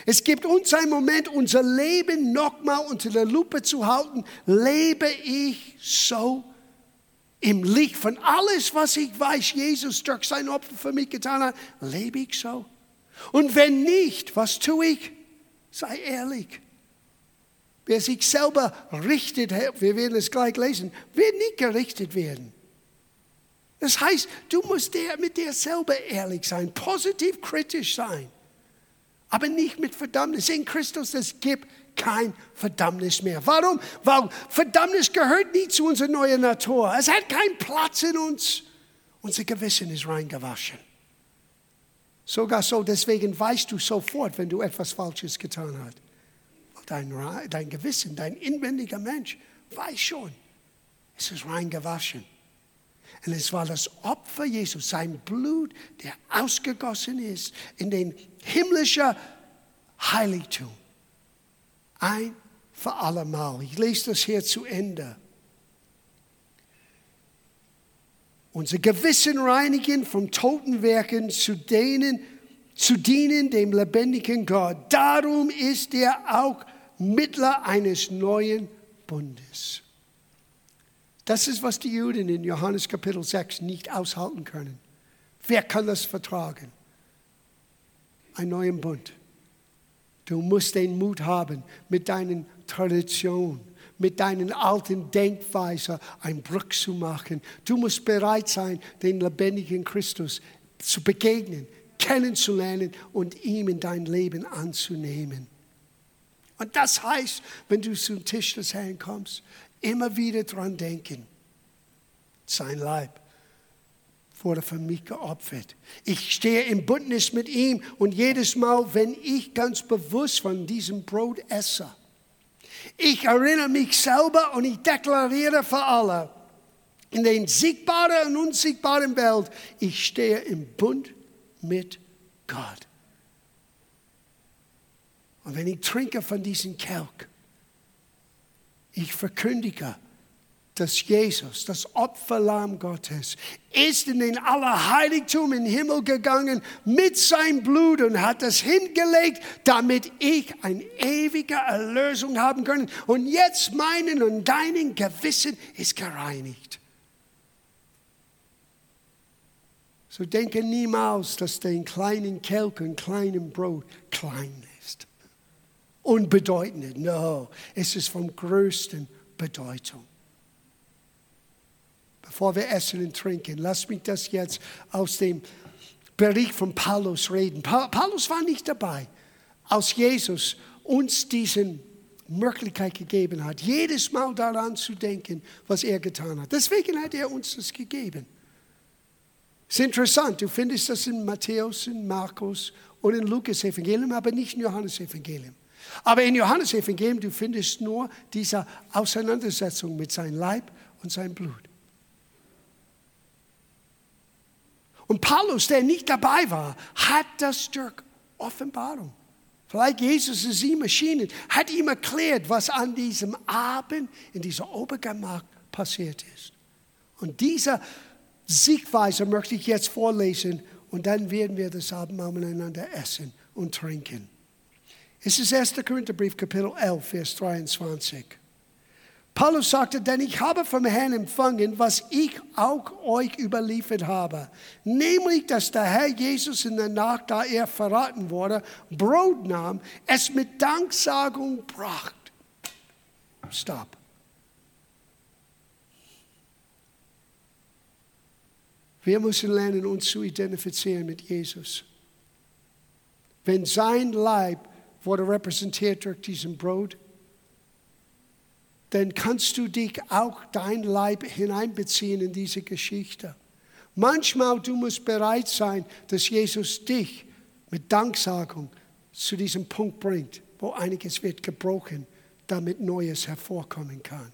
Es 0.05 0.23
gibt 0.23 0.45
uns 0.45 0.73
einen 0.73 0.89
Moment, 0.89 1.29
unser 1.29 1.63
Leben 1.63 2.33
nochmal 2.33 2.85
unter 2.87 3.09
der 3.09 3.25
Lupe 3.25 3.61
zu 3.61 3.85
halten. 3.85 4.25
Lebe 4.45 5.09
ich 5.23 5.75
so, 5.79 6.43
im 7.39 7.63
Licht 7.63 7.95
von 7.95 8.17
alles, 8.19 8.73
was 8.73 8.97
ich 8.97 9.17
weiß, 9.19 9.53
Jesus 9.53 10.01
durch 10.03 10.27
sein 10.27 10.49
Opfer 10.49 10.75
für 10.75 10.91
mich 10.91 11.09
getan 11.09 11.41
hat, 11.41 11.55
lebe 11.81 12.19
ich 12.19 12.39
so. 12.39 12.65
Und 13.31 13.55
wenn 13.55 13.83
nicht, 13.83 14.35
was 14.35 14.59
tue 14.59 14.87
ich? 14.87 15.11
Sei 15.71 15.97
ehrlich. 15.99 16.61
Wer 17.85 18.01
sich 18.01 18.27
selber 18.27 18.73
richtet, 18.91 19.51
wir 19.51 19.95
werden 19.95 20.17
es 20.17 20.29
gleich 20.29 20.57
lesen, 20.57 20.91
wird 21.13 21.35
nicht 21.37 21.57
gerichtet 21.57 22.15
werden. 22.15 22.53
Das 23.79 23.99
heißt, 24.01 24.27
du 24.49 24.61
musst 24.63 24.95
mit 25.19 25.37
dir 25.37 25.53
selber 25.53 25.97
ehrlich 26.05 26.45
sein, 26.45 26.73
positiv 26.73 27.39
kritisch 27.41 27.95
sein, 27.95 28.29
aber 29.29 29.47
nicht 29.47 29.79
mit 29.79 29.93
Verdammnis. 29.93 30.49
In 30.49 30.65
Christus, 30.65 31.13
es 31.13 31.39
gibt 31.39 31.67
kein 31.97 32.33
Verdammnis 32.53 33.21
mehr. 33.21 33.45
Warum? 33.45 33.79
Weil 34.03 34.29
Verdammnis 34.49 35.11
gehört 35.11 35.53
nie 35.53 35.67
zu 35.67 35.87
unserer 35.87 36.07
neuen 36.07 36.41
Natur. 36.41 36.93
Es 36.97 37.09
hat 37.09 37.27
keinen 37.27 37.57
Platz 37.57 38.03
in 38.03 38.17
uns. 38.17 38.63
Unser 39.21 39.43
Gewissen 39.43 39.89
ist 39.89 40.07
reingewaschen. 40.07 40.79
Sogar 42.23 42.61
so, 42.61 42.83
deswegen 42.83 43.37
weißt 43.37 43.71
du 43.71 43.79
sofort, 43.79 44.37
wenn 44.37 44.49
du 44.49 44.61
etwas 44.61 44.91
Falsches 44.91 45.39
getan 45.39 45.77
hast. 45.83 45.97
Dein, 46.85 47.13
dein 47.49 47.69
Gewissen, 47.69 48.15
dein 48.15 48.35
inwendiger 48.35 48.99
Mensch 48.99 49.37
weiß 49.75 49.99
schon, 49.99 50.31
es 51.17 51.31
ist 51.31 51.45
reingewaschen. 51.45 52.23
Und 53.25 53.33
es 53.33 53.51
war 53.51 53.65
das 53.65 53.89
Opfer 54.03 54.45
Jesus, 54.45 54.89
sein 54.89 55.19
Blut, 55.19 55.73
der 56.03 56.13
ausgegossen 56.29 57.19
ist 57.19 57.53
in 57.77 57.89
den 57.89 58.15
himmlischen 58.43 59.15
Heiligtum. 59.99 60.71
Ein 61.99 62.35
für 62.71 62.93
allemal. 62.93 63.61
Ich 63.63 63.77
lese 63.77 64.11
das 64.11 64.19
hier 64.19 64.43
zu 64.43 64.65
Ende. 64.65 65.15
Unser 68.53 68.79
Gewissen 68.79 69.37
reinigen 69.39 70.05
vom 70.05 70.31
toten 70.31 70.81
Werken 70.81 71.29
zu 71.29 71.55
denen, 71.55 72.19
zu 72.75 72.97
dienen 72.97 73.49
dem 73.49 73.71
lebendigen 73.71 74.45
Gott. 74.45 74.91
Darum 74.91 75.49
ist 75.49 75.93
er 75.93 76.41
auch 76.41 76.65
Mittler 76.97 77.65
eines 77.65 78.09
neuen 78.11 78.67
Bundes. 79.05 79.81
Das 81.25 81.47
ist, 81.47 81.61
was 81.61 81.77
die 81.77 81.93
Juden 81.93 82.29
in 82.29 82.43
Johannes 82.43 82.87
Kapitel 82.87 83.23
6 83.23 83.61
nicht 83.61 83.91
aushalten 83.91 84.43
können. 84.43 84.79
Wer 85.45 85.61
kann 85.61 85.85
das 85.85 86.05
vertragen? 86.05 86.71
Ein 88.35 88.49
neuen 88.49 88.79
Bund. 88.79 89.13
Du 90.27 90.41
musst 90.41 90.75
den 90.75 90.97
Mut 90.97 91.21
haben, 91.21 91.63
mit 91.87 92.09
deinen 92.09 92.45
Traditionen, 92.67 93.61
mit 93.97 94.19
deinen 94.19 94.51
alten 94.51 95.09
Denkweisen 95.09 95.99
einen 96.19 96.43
Bruch 96.43 96.67
zu 96.69 96.93
machen. 96.93 97.41
Du 97.63 97.77
musst 97.77 98.03
bereit 98.03 98.49
sein, 98.49 98.81
den 99.01 99.21
lebendigen 99.21 99.85
Christus 99.85 100.41
zu 100.79 101.01
begegnen, 101.01 101.65
kennenzulernen 101.97 102.91
und 103.13 103.41
ihm 103.45 103.69
in 103.69 103.79
dein 103.79 104.05
Leben 104.05 104.45
anzunehmen. 104.45 105.47
Und 106.57 106.75
das 106.75 107.01
heißt, 107.01 107.41
wenn 107.69 107.81
du 107.81 107.93
zum 107.93 108.25
Tisch 108.25 108.55
des 108.55 108.73
Herrn 108.73 108.99
kommst, 108.99 109.43
immer 109.79 110.17
wieder 110.17 110.43
dran 110.43 110.75
denken. 110.75 111.25
Sein 112.45 112.79
Leib 112.79 113.26
wurde 114.43 114.61
für 114.61 114.79
mich 114.79 115.05
geopfert. 115.05 115.75
Ich 116.05 116.33
stehe 116.33 116.63
im 116.63 116.85
Bündnis 116.85 117.33
mit 117.33 117.49
ihm 117.49 117.81
und 117.97 118.13
jedes 118.13 118.55
Mal, 118.55 118.93
wenn 118.93 119.15
ich 119.21 119.53
ganz 119.53 119.81
bewusst 119.81 120.41
von 120.41 120.67
diesem 120.67 121.03
Brot 121.03 121.39
esse, 121.49 121.93
ich 122.97 123.25
erinnere 123.25 123.69
mich 123.69 123.97
selber 123.97 124.53
und 124.53 124.63
ich 124.65 124.77
deklariere 124.77 125.63
für 125.63 125.83
alle, 125.83 126.29
in 127.11 127.23
den 127.23 127.47
siegbaren 127.47 128.35
und 128.35 128.47
unsiegbaren 128.47 129.15
Welt, 129.15 129.49
ich 129.79 130.05
stehe 130.05 130.39
im 130.39 130.65
Bund 130.75 131.13
mit 131.61 131.99
Gott. 132.47 132.87
Und 135.43 135.55
wenn 135.55 135.67
ich 135.67 135.79
trinke 135.79 136.21
von 136.21 136.43
diesem 136.43 136.77
Kelch, 136.77 137.07
ich 138.91 139.13
verkündige, 139.13 139.95
dass 140.79 141.01
Jesus, 141.07 141.65
das 141.65 141.95
Opferlamm 141.95 142.79
Gottes, 142.79 143.35
ist 143.71 144.07
in 144.07 144.19
den 144.19 144.37
Allerheiligtum 144.37 145.53
im 145.53 145.65
Himmel 145.65 146.03
gegangen 146.03 146.61
mit 146.85 147.17
seinem 147.17 147.63
Blut 147.63 148.01
und 148.01 148.21
hat 148.21 148.43
es 148.43 148.59
hingelegt, 148.59 149.41
damit 149.63 150.11
ich 150.19 150.53
eine 150.63 150.83
ewige 150.83 151.55
Erlösung 151.55 152.37
haben 152.37 152.63
kann. 152.63 152.89
Und 153.07 153.27
jetzt 153.27 153.73
meinen 153.73 154.21
und 154.21 154.47
deinen 154.47 154.95
Gewissen 154.95 155.57
ist 155.75 155.95
gereinigt. 155.95 156.79
So 160.09 160.25
denke 160.25 160.63
niemals, 160.63 161.35
dass 161.35 161.59
den 161.59 161.85
kleinen 161.85 162.41
Kelch 162.41 162.81
und 162.81 162.95
kleinen 162.95 163.51
Brot 163.51 163.85
klein 164.09 164.63
ist. 164.79 165.07
Unbedeutend. 166.01 166.97
No, 166.97 167.49
es 167.75 167.95
ist 167.95 168.07
vom 168.09 168.35
größten 168.35 169.07
Bedeutung. 169.37 170.05
Bevor 172.27 172.55
wir 172.55 172.69
essen 172.69 173.03
und 173.03 173.15
trinken, 173.15 173.57
lass 173.57 173.87
mich 173.89 174.01
das 174.03 174.31
jetzt 174.31 174.59
aus 174.91 175.17
dem 175.17 175.41
Bericht 176.17 176.53
von 176.53 176.75
Paulus 176.75 177.31
reden. 177.31 177.61
Paulus 177.63 178.29
war 178.29 178.43
nicht 178.43 178.67
dabei, 178.67 179.07
als 179.63 179.95
Jesus 179.95 180.57
uns 180.83 181.27
diese 181.27 181.79
Möglichkeit 182.27 182.93
gegeben 182.95 183.43
hat, 183.43 183.61
jedes 183.61 184.11
Mal 184.11 184.35
daran 184.35 184.75
zu 184.75 184.93
denken, 184.93 185.41
was 185.67 185.83
er 185.83 185.99
getan 185.99 186.41
hat. 186.41 186.51
Deswegen 186.51 187.01
hat 187.01 187.13
er 187.13 187.31
uns 187.31 187.55
das 187.55 187.71
gegeben. 187.71 188.25
Es 189.69 189.79
ist 189.79 189.85
interessant, 189.85 190.41
du 190.41 190.47
findest 190.47 190.89
das 190.89 191.07
in 191.07 191.23
Matthäus, 191.25 191.87
in 191.87 192.07
Markus 192.07 192.73
und 193.01 193.15
in 193.15 193.27
Lukas 193.27 193.63
Evangelium, 193.63 194.11
aber 194.11 194.31
nicht 194.31 194.55
in 194.55 194.61
Johannes 194.61 194.99
Evangelium. 194.99 195.55
Aber 196.03 196.23
in 196.23 196.35
Johannes 196.35 196.73
Evangelium, 196.73 197.19
du 197.19 197.31
findest 197.31 197.81
nur 197.81 198.09
diese 198.33 198.65
Auseinandersetzung 198.91 199.95
mit 199.95 200.11
seinem 200.11 200.35
Leib 200.35 200.71
und 201.03 201.11
seinem 201.11 201.33
Blut. 201.33 201.66
Und 205.07 205.21
Paulus, 205.21 205.67
der 205.67 205.83
nicht 205.83 206.09
dabei 206.09 206.49
war, 206.49 206.75
hat 206.95 207.25
das 207.39 207.71
durch 207.71 207.93
Offenbarung. 208.37 209.13
Vielleicht 209.67 209.99
Jesus 210.01 210.45
ist 210.45 210.63
ihm 210.63 210.81
erschienen, 210.81 211.27
hat 211.49 211.69
ihm 211.71 211.87
erklärt, 211.89 212.49
was 212.49 212.69
an 212.69 212.95
diesem 212.95 213.35
Abend 213.45 214.09
in 214.33 214.41
dieser 214.41 214.69
Obergemach 214.73 215.43
passiert 215.71 216.23
ist. 216.35 216.53
Und 217.19 217.39
diese 217.39 217.81
Siegweise 218.45 219.25
möchte 219.25 219.55
ich 219.55 219.67
jetzt 219.67 219.89
vorlesen 219.89 220.61
und 220.89 221.05
dann 221.05 221.29
werden 221.29 221.57
wir 221.57 221.69
das 221.69 221.91
Abendmahl 221.91 222.31
miteinander 222.31 222.87
essen 222.93 223.33
und 223.53 223.75
trinken. 223.75 224.29
Es 225.19 225.39
ist 225.39 225.53
1. 225.53 225.73
Korintherbrief, 225.85 226.37
Kapitel 226.37 226.71
11, 226.79 227.05
Vers 227.05 227.35
23. 227.35 228.25
Paulus 229.37 229.69
sagte, 229.69 230.01
denn 230.01 230.19
ich 230.21 230.39
habe 230.39 230.65
vom 230.65 230.83
Herrn 230.83 231.13
empfangen, 231.13 231.77
was 231.77 232.03
ich 232.09 232.31
auch 232.55 232.91
euch 233.03 233.37
überliefert 233.37 234.07
habe. 234.07 234.49
Nämlich, 234.83 235.45
dass 235.45 235.69
der 235.69 235.83
Herr 235.83 236.07
Jesus 236.07 236.65
in 236.65 236.75
der 236.75 236.89
Nacht, 236.89 237.29
da 237.29 237.43
er 237.43 237.67
verraten 237.67 238.31
wurde, 238.31 238.63
Brot 238.89 239.45
nahm, 239.45 239.79
es 240.07 240.33
mit 240.33 240.59
Danksagung 240.59 241.63
bracht. 241.67 242.15
Stop. 243.51 243.95
Wir 249.03 249.19
müssen 249.19 249.51
lernen, 249.51 249.85
uns 249.85 250.05
zu 250.05 250.23
identifizieren 250.23 251.05
mit 251.05 251.21
Jesus. 251.21 251.83
Wenn 253.45 253.65
sein 253.65 254.13
Leib 254.13 254.67
wurde 255.03 255.27
repräsentiert 255.27 256.05
durch 256.05 256.21
diesen 256.21 256.57
Brot, 256.57 256.97
dann 258.89 259.13
kannst 259.13 259.57
du 259.57 259.67
dich 259.67 259.99
auch 260.09 260.45
dein 260.51 260.83
Leib 260.83 261.23
hineinbeziehen 261.25 262.21
in 262.21 262.31
diese 262.31 262.61
Geschichte. 262.61 263.35
Manchmal 263.95 264.59
du 264.61 264.75
musst 264.75 265.03
bereit 265.03 265.47
sein, 265.47 265.85
dass 266.07 266.29
Jesus 266.29 266.85
dich 266.85 267.25
mit 267.69 267.91
Danksagung 267.91 268.69
zu 269.11 269.35
diesem 269.35 269.67
Punkt 269.67 269.99
bringt, 269.99 270.41
wo 270.59 270.71
einiges 270.71 271.21
wird 271.23 271.41
gebrochen, 271.43 272.05
damit 272.45 272.79
Neues 272.79 273.27
hervorkommen 273.27 274.01
kann. 274.03 274.31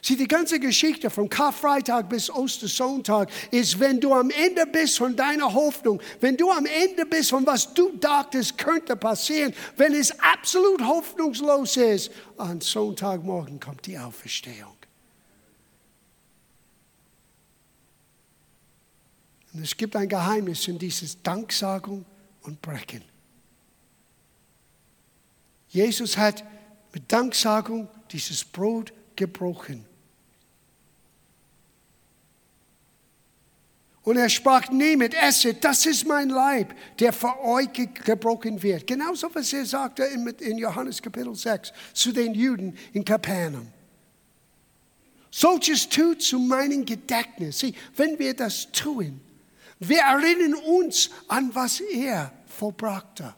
Sieh, 0.00 0.16
die 0.16 0.28
ganze 0.28 0.60
Geschichte 0.60 1.10
von 1.10 1.28
Karfreitag 1.28 2.08
bis 2.08 2.30
Ostersonntag 2.30 3.30
ist, 3.50 3.80
wenn 3.80 4.00
du 4.00 4.14
am 4.14 4.30
Ende 4.30 4.64
bist 4.66 4.98
von 4.98 5.16
deiner 5.16 5.52
Hoffnung, 5.52 6.00
wenn 6.20 6.36
du 6.36 6.50
am 6.50 6.66
Ende 6.66 7.04
bist 7.04 7.30
von 7.30 7.44
was 7.46 7.74
du 7.74 7.96
dachtest 7.96 8.56
könnte 8.58 8.94
passieren, 8.94 9.52
wenn 9.76 9.94
es 9.94 10.12
absolut 10.20 10.82
hoffnungslos 10.82 11.76
ist, 11.76 12.12
an 12.36 12.60
Sonntagmorgen 12.60 13.58
kommt 13.58 13.86
die 13.86 13.98
Auferstehung. 13.98 14.76
Und 19.52 19.64
es 19.64 19.76
gibt 19.76 19.96
ein 19.96 20.08
Geheimnis 20.08 20.68
in 20.68 20.78
dieses 20.78 21.20
Danksagung 21.22 22.04
und 22.42 22.62
Brechen. 22.62 23.02
Jesus 25.68 26.16
hat 26.16 26.44
mit 26.92 27.10
Danksagung 27.10 27.88
dieses 28.12 28.44
Brot 28.44 28.92
gebrochen. 29.16 29.87
Und 34.08 34.16
er 34.16 34.30
sprach, 34.30 34.70
nehmet, 34.70 35.12
esset, 35.12 35.62
das 35.62 35.84
ist 35.84 36.06
mein 36.06 36.30
Leib, 36.30 36.74
der 36.98 37.12
für 37.12 37.38
euch 37.44 37.68
gebrochen 38.06 38.62
wird. 38.62 38.86
Genauso, 38.86 39.28
was 39.34 39.52
er 39.52 39.66
sagte 39.66 40.02
in 40.04 40.56
Johannes 40.56 41.02
Kapitel 41.02 41.34
6 41.34 41.74
zu 41.92 42.12
den 42.12 42.32
Juden 42.32 42.74
in 42.94 43.04
Kapernaum. 43.04 43.66
Solches 45.30 45.86
tut 45.90 46.22
zu 46.22 46.38
meinem 46.38 46.86
Gedächtnis. 46.86 47.58
Sieh, 47.58 47.74
wenn 47.96 48.18
wir 48.18 48.32
das 48.32 48.72
tun, 48.72 49.20
wir 49.78 50.00
erinnern 50.00 50.54
uns 50.54 51.10
an, 51.28 51.54
was 51.54 51.80
er 51.80 52.32
vollbrachte. 52.46 53.34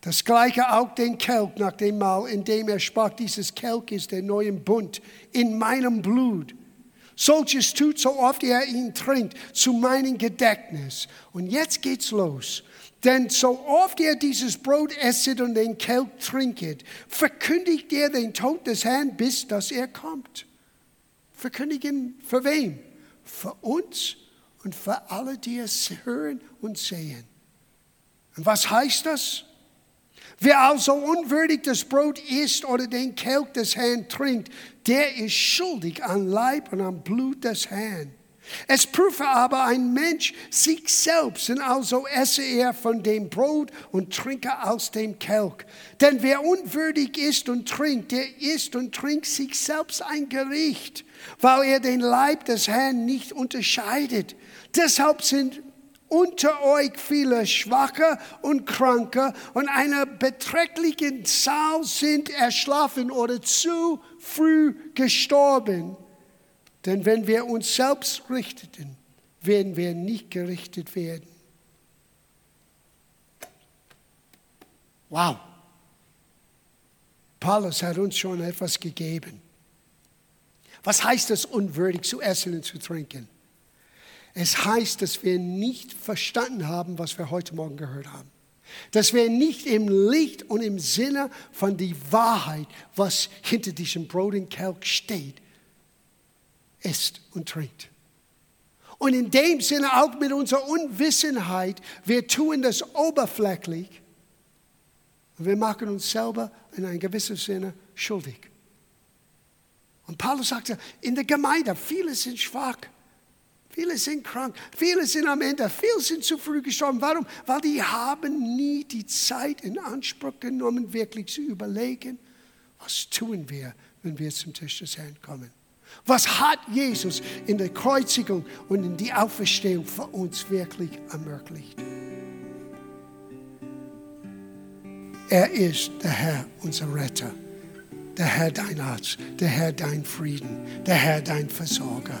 Das 0.00 0.24
gleiche 0.24 0.72
auch 0.72 0.94
den 0.94 1.18
Kelch 1.18 1.50
nach 1.56 1.72
dem 1.72 1.98
Mal, 1.98 2.26
in 2.28 2.42
dem 2.42 2.68
er 2.68 2.78
sprach, 2.78 3.10
dieses 3.10 3.54
Kelch 3.54 3.92
ist 3.92 4.12
der 4.12 4.22
neue 4.22 4.52
Bund 4.52 5.02
in 5.32 5.58
meinem 5.58 6.00
Blut. 6.00 6.54
Solches 7.16 7.74
tut, 7.74 7.98
so 7.98 8.18
oft 8.18 8.42
er 8.42 8.64
ihn 8.64 8.94
trinkt, 8.94 9.36
zu 9.52 9.74
meinem 9.74 10.16
Gedächtnis. 10.16 11.06
Und 11.32 11.50
jetzt 11.50 11.82
geht's 11.82 12.12
los. 12.12 12.62
Denn 13.04 13.28
so 13.28 13.60
oft 13.66 14.00
er 14.00 14.16
dieses 14.16 14.56
Brot 14.56 14.96
esset 14.96 15.40
und 15.42 15.54
den 15.54 15.76
Kelch 15.76 16.08
trinket, 16.18 16.82
verkündigt 17.08 17.92
er 17.92 18.08
den 18.08 18.32
Tod 18.32 18.66
des 18.66 18.84
Herrn, 18.84 19.16
bis 19.16 19.46
dass 19.46 19.70
er 19.70 19.88
kommt. 19.88 20.46
Verkündigen 21.32 22.18
für 22.26 22.42
wen? 22.44 22.78
Für 23.24 23.52
uns 23.60 24.16
und 24.64 24.74
für 24.74 25.10
alle, 25.10 25.36
die 25.36 25.58
es 25.58 25.90
hören 26.04 26.40
und 26.62 26.78
sehen. 26.78 27.24
Und 28.36 28.46
was 28.46 28.70
heißt 28.70 29.04
das? 29.04 29.44
Wer 30.42 30.58
also 30.58 30.94
unwürdig 30.94 31.62
das 31.64 31.84
Brot 31.84 32.18
isst 32.18 32.64
oder 32.64 32.86
den 32.86 33.14
Kelch 33.14 33.52
des 33.52 33.76
Herrn 33.76 34.08
trinkt, 34.08 34.50
der 34.86 35.16
ist 35.16 35.34
schuldig 35.34 36.02
an 36.02 36.28
Leib 36.28 36.72
und 36.72 36.80
am 36.80 37.02
Blut 37.02 37.44
des 37.44 37.68
Herrn. 37.68 38.14
Es 38.66 38.86
prüfe 38.86 39.26
aber 39.28 39.64
ein 39.64 39.92
Mensch 39.92 40.32
sich 40.50 40.88
selbst, 40.88 41.50
und 41.50 41.60
also 41.60 42.06
esse 42.06 42.42
er 42.42 42.72
von 42.72 43.02
dem 43.02 43.28
Brot 43.28 43.70
und 43.92 44.14
trinke 44.14 44.62
aus 44.62 44.90
dem 44.90 45.18
Kelch. 45.18 45.66
Denn 46.00 46.22
wer 46.22 46.42
unwürdig 46.42 47.18
isst 47.18 47.48
und 47.50 47.68
trinkt, 47.68 48.12
der 48.12 48.40
isst 48.40 48.74
und 48.74 48.94
trinkt 48.94 49.26
sich 49.26 49.58
selbst 49.58 50.02
ein 50.02 50.28
Gericht, 50.30 51.04
weil 51.40 51.64
er 51.64 51.80
den 51.80 52.00
Leib 52.00 52.46
des 52.46 52.66
Herrn 52.66 53.04
nicht 53.04 53.32
unterscheidet. 53.32 54.34
Deshalb 54.74 55.22
sind 55.22 55.62
unter 56.10 56.62
euch 56.64 56.92
viele 56.98 57.46
Schwache 57.46 58.18
und 58.42 58.66
Kranke 58.66 59.32
und 59.54 59.68
einer 59.68 60.04
beträchtlichen 60.04 61.24
Zahl 61.24 61.84
sind 61.84 62.28
erschlafen 62.28 63.10
oder 63.10 63.40
zu 63.40 64.02
früh 64.18 64.74
gestorben. 64.94 65.96
Denn 66.84 67.04
wenn 67.04 67.26
wir 67.26 67.46
uns 67.46 67.74
selbst 67.74 68.24
richteten, 68.28 68.96
werden 69.40 69.76
wir 69.76 69.94
nicht 69.94 70.30
gerichtet 70.30 70.94
werden. 70.96 71.28
Wow. 75.08 75.36
Paulus 77.38 77.82
hat 77.82 77.98
uns 77.98 78.18
schon 78.18 78.42
etwas 78.42 78.78
gegeben. 78.78 79.40
Was 80.82 81.04
heißt 81.04 81.30
es, 81.30 81.44
unwürdig 81.44 82.02
zu 82.02 82.20
essen 82.20 82.54
und 82.54 82.64
zu 82.64 82.78
trinken? 82.78 83.28
Es 84.34 84.64
heißt, 84.64 85.02
dass 85.02 85.22
wir 85.24 85.38
nicht 85.38 85.92
verstanden 85.92 86.68
haben, 86.68 86.98
was 86.98 87.18
wir 87.18 87.30
heute 87.30 87.54
Morgen 87.54 87.76
gehört 87.76 88.12
haben. 88.12 88.30
Dass 88.92 89.12
wir 89.12 89.28
nicht 89.28 89.66
im 89.66 89.88
Licht 89.88 90.44
und 90.44 90.62
im 90.62 90.78
Sinne 90.78 91.30
von 91.50 91.76
der 91.76 91.92
Wahrheit, 92.10 92.68
was 92.94 93.28
hinter 93.42 93.72
diesem 93.72 94.06
Brot 94.06 94.34
und 94.34 94.48
Kelch 94.48 94.84
steht, 94.84 95.42
isst 96.80 97.20
und 97.32 97.48
trinkt. 97.48 97.88
Und 98.98 99.14
in 99.14 99.30
dem 99.30 99.60
Sinne 99.60 100.02
auch 100.02 100.18
mit 100.18 100.30
unserer 100.32 100.68
Unwissenheit, 100.68 101.80
wir 102.04 102.26
tun 102.26 102.62
das 102.62 102.82
oberflächlich 102.94 103.88
und 105.38 105.46
wir 105.46 105.56
machen 105.56 105.88
uns 105.88 106.10
selber 106.10 106.52
in 106.76 106.84
einem 106.84 107.00
gewissen 107.00 107.36
Sinne 107.36 107.72
schuldig. 107.94 108.38
Und 110.06 110.18
Paulus 110.18 110.48
sagte, 110.48 110.76
in 111.00 111.14
der 111.14 111.24
Gemeinde, 111.24 111.74
viele 111.74 112.14
sind 112.14 112.38
schwach. 112.38 112.76
Viele 113.72 113.96
sind 113.96 114.24
krank, 114.24 114.56
viele 114.76 115.06
sind 115.06 115.28
am 115.28 115.40
Ende, 115.40 115.70
viele 115.70 116.00
sind 116.00 116.24
zu 116.24 116.38
früh 116.38 116.60
gestorben. 116.60 117.00
Warum? 117.00 117.24
Weil 117.46 117.60
die 117.60 117.80
haben 117.80 118.56
nie 118.56 118.84
die 118.84 119.06
Zeit 119.06 119.60
in 119.60 119.78
Anspruch 119.78 120.40
genommen, 120.40 120.92
wirklich 120.92 121.28
zu 121.28 121.40
überlegen, 121.40 122.18
was 122.80 123.08
tun 123.08 123.48
wir, 123.48 123.74
wenn 124.02 124.18
wir 124.18 124.30
zum 124.30 124.52
Tisch 124.52 124.80
des 124.80 124.98
Herrn 124.98 125.16
kommen. 125.22 125.50
Was 126.04 126.40
hat 126.40 126.58
Jesus 126.72 127.22
in 127.46 127.58
der 127.58 127.68
Kreuzigung 127.68 128.44
und 128.68 128.82
in 128.84 128.96
die 128.96 129.12
Auferstehung 129.12 129.84
für 129.84 130.06
uns 130.06 130.50
wirklich 130.50 130.90
ermöglicht? 131.12 131.78
Er 135.28 135.48
ist 135.50 135.92
der 136.02 136.10
Herr, 136.10 136.46
unser 136.62 136.92
Retter, 136.92 137.32
der 138.16 138.26
Herr 138.26 138.50
dein 138.50 138.80
Arzt, 138.80 139.16
der 139.38 139.48
Herr 139.48 139.72
dein 139.72 140.04
Frieden, 140.04 140.84
der 140.84 140.96
Herr 140.96 141.20
dein 141.20 141.48
Versorger 141.48 142.20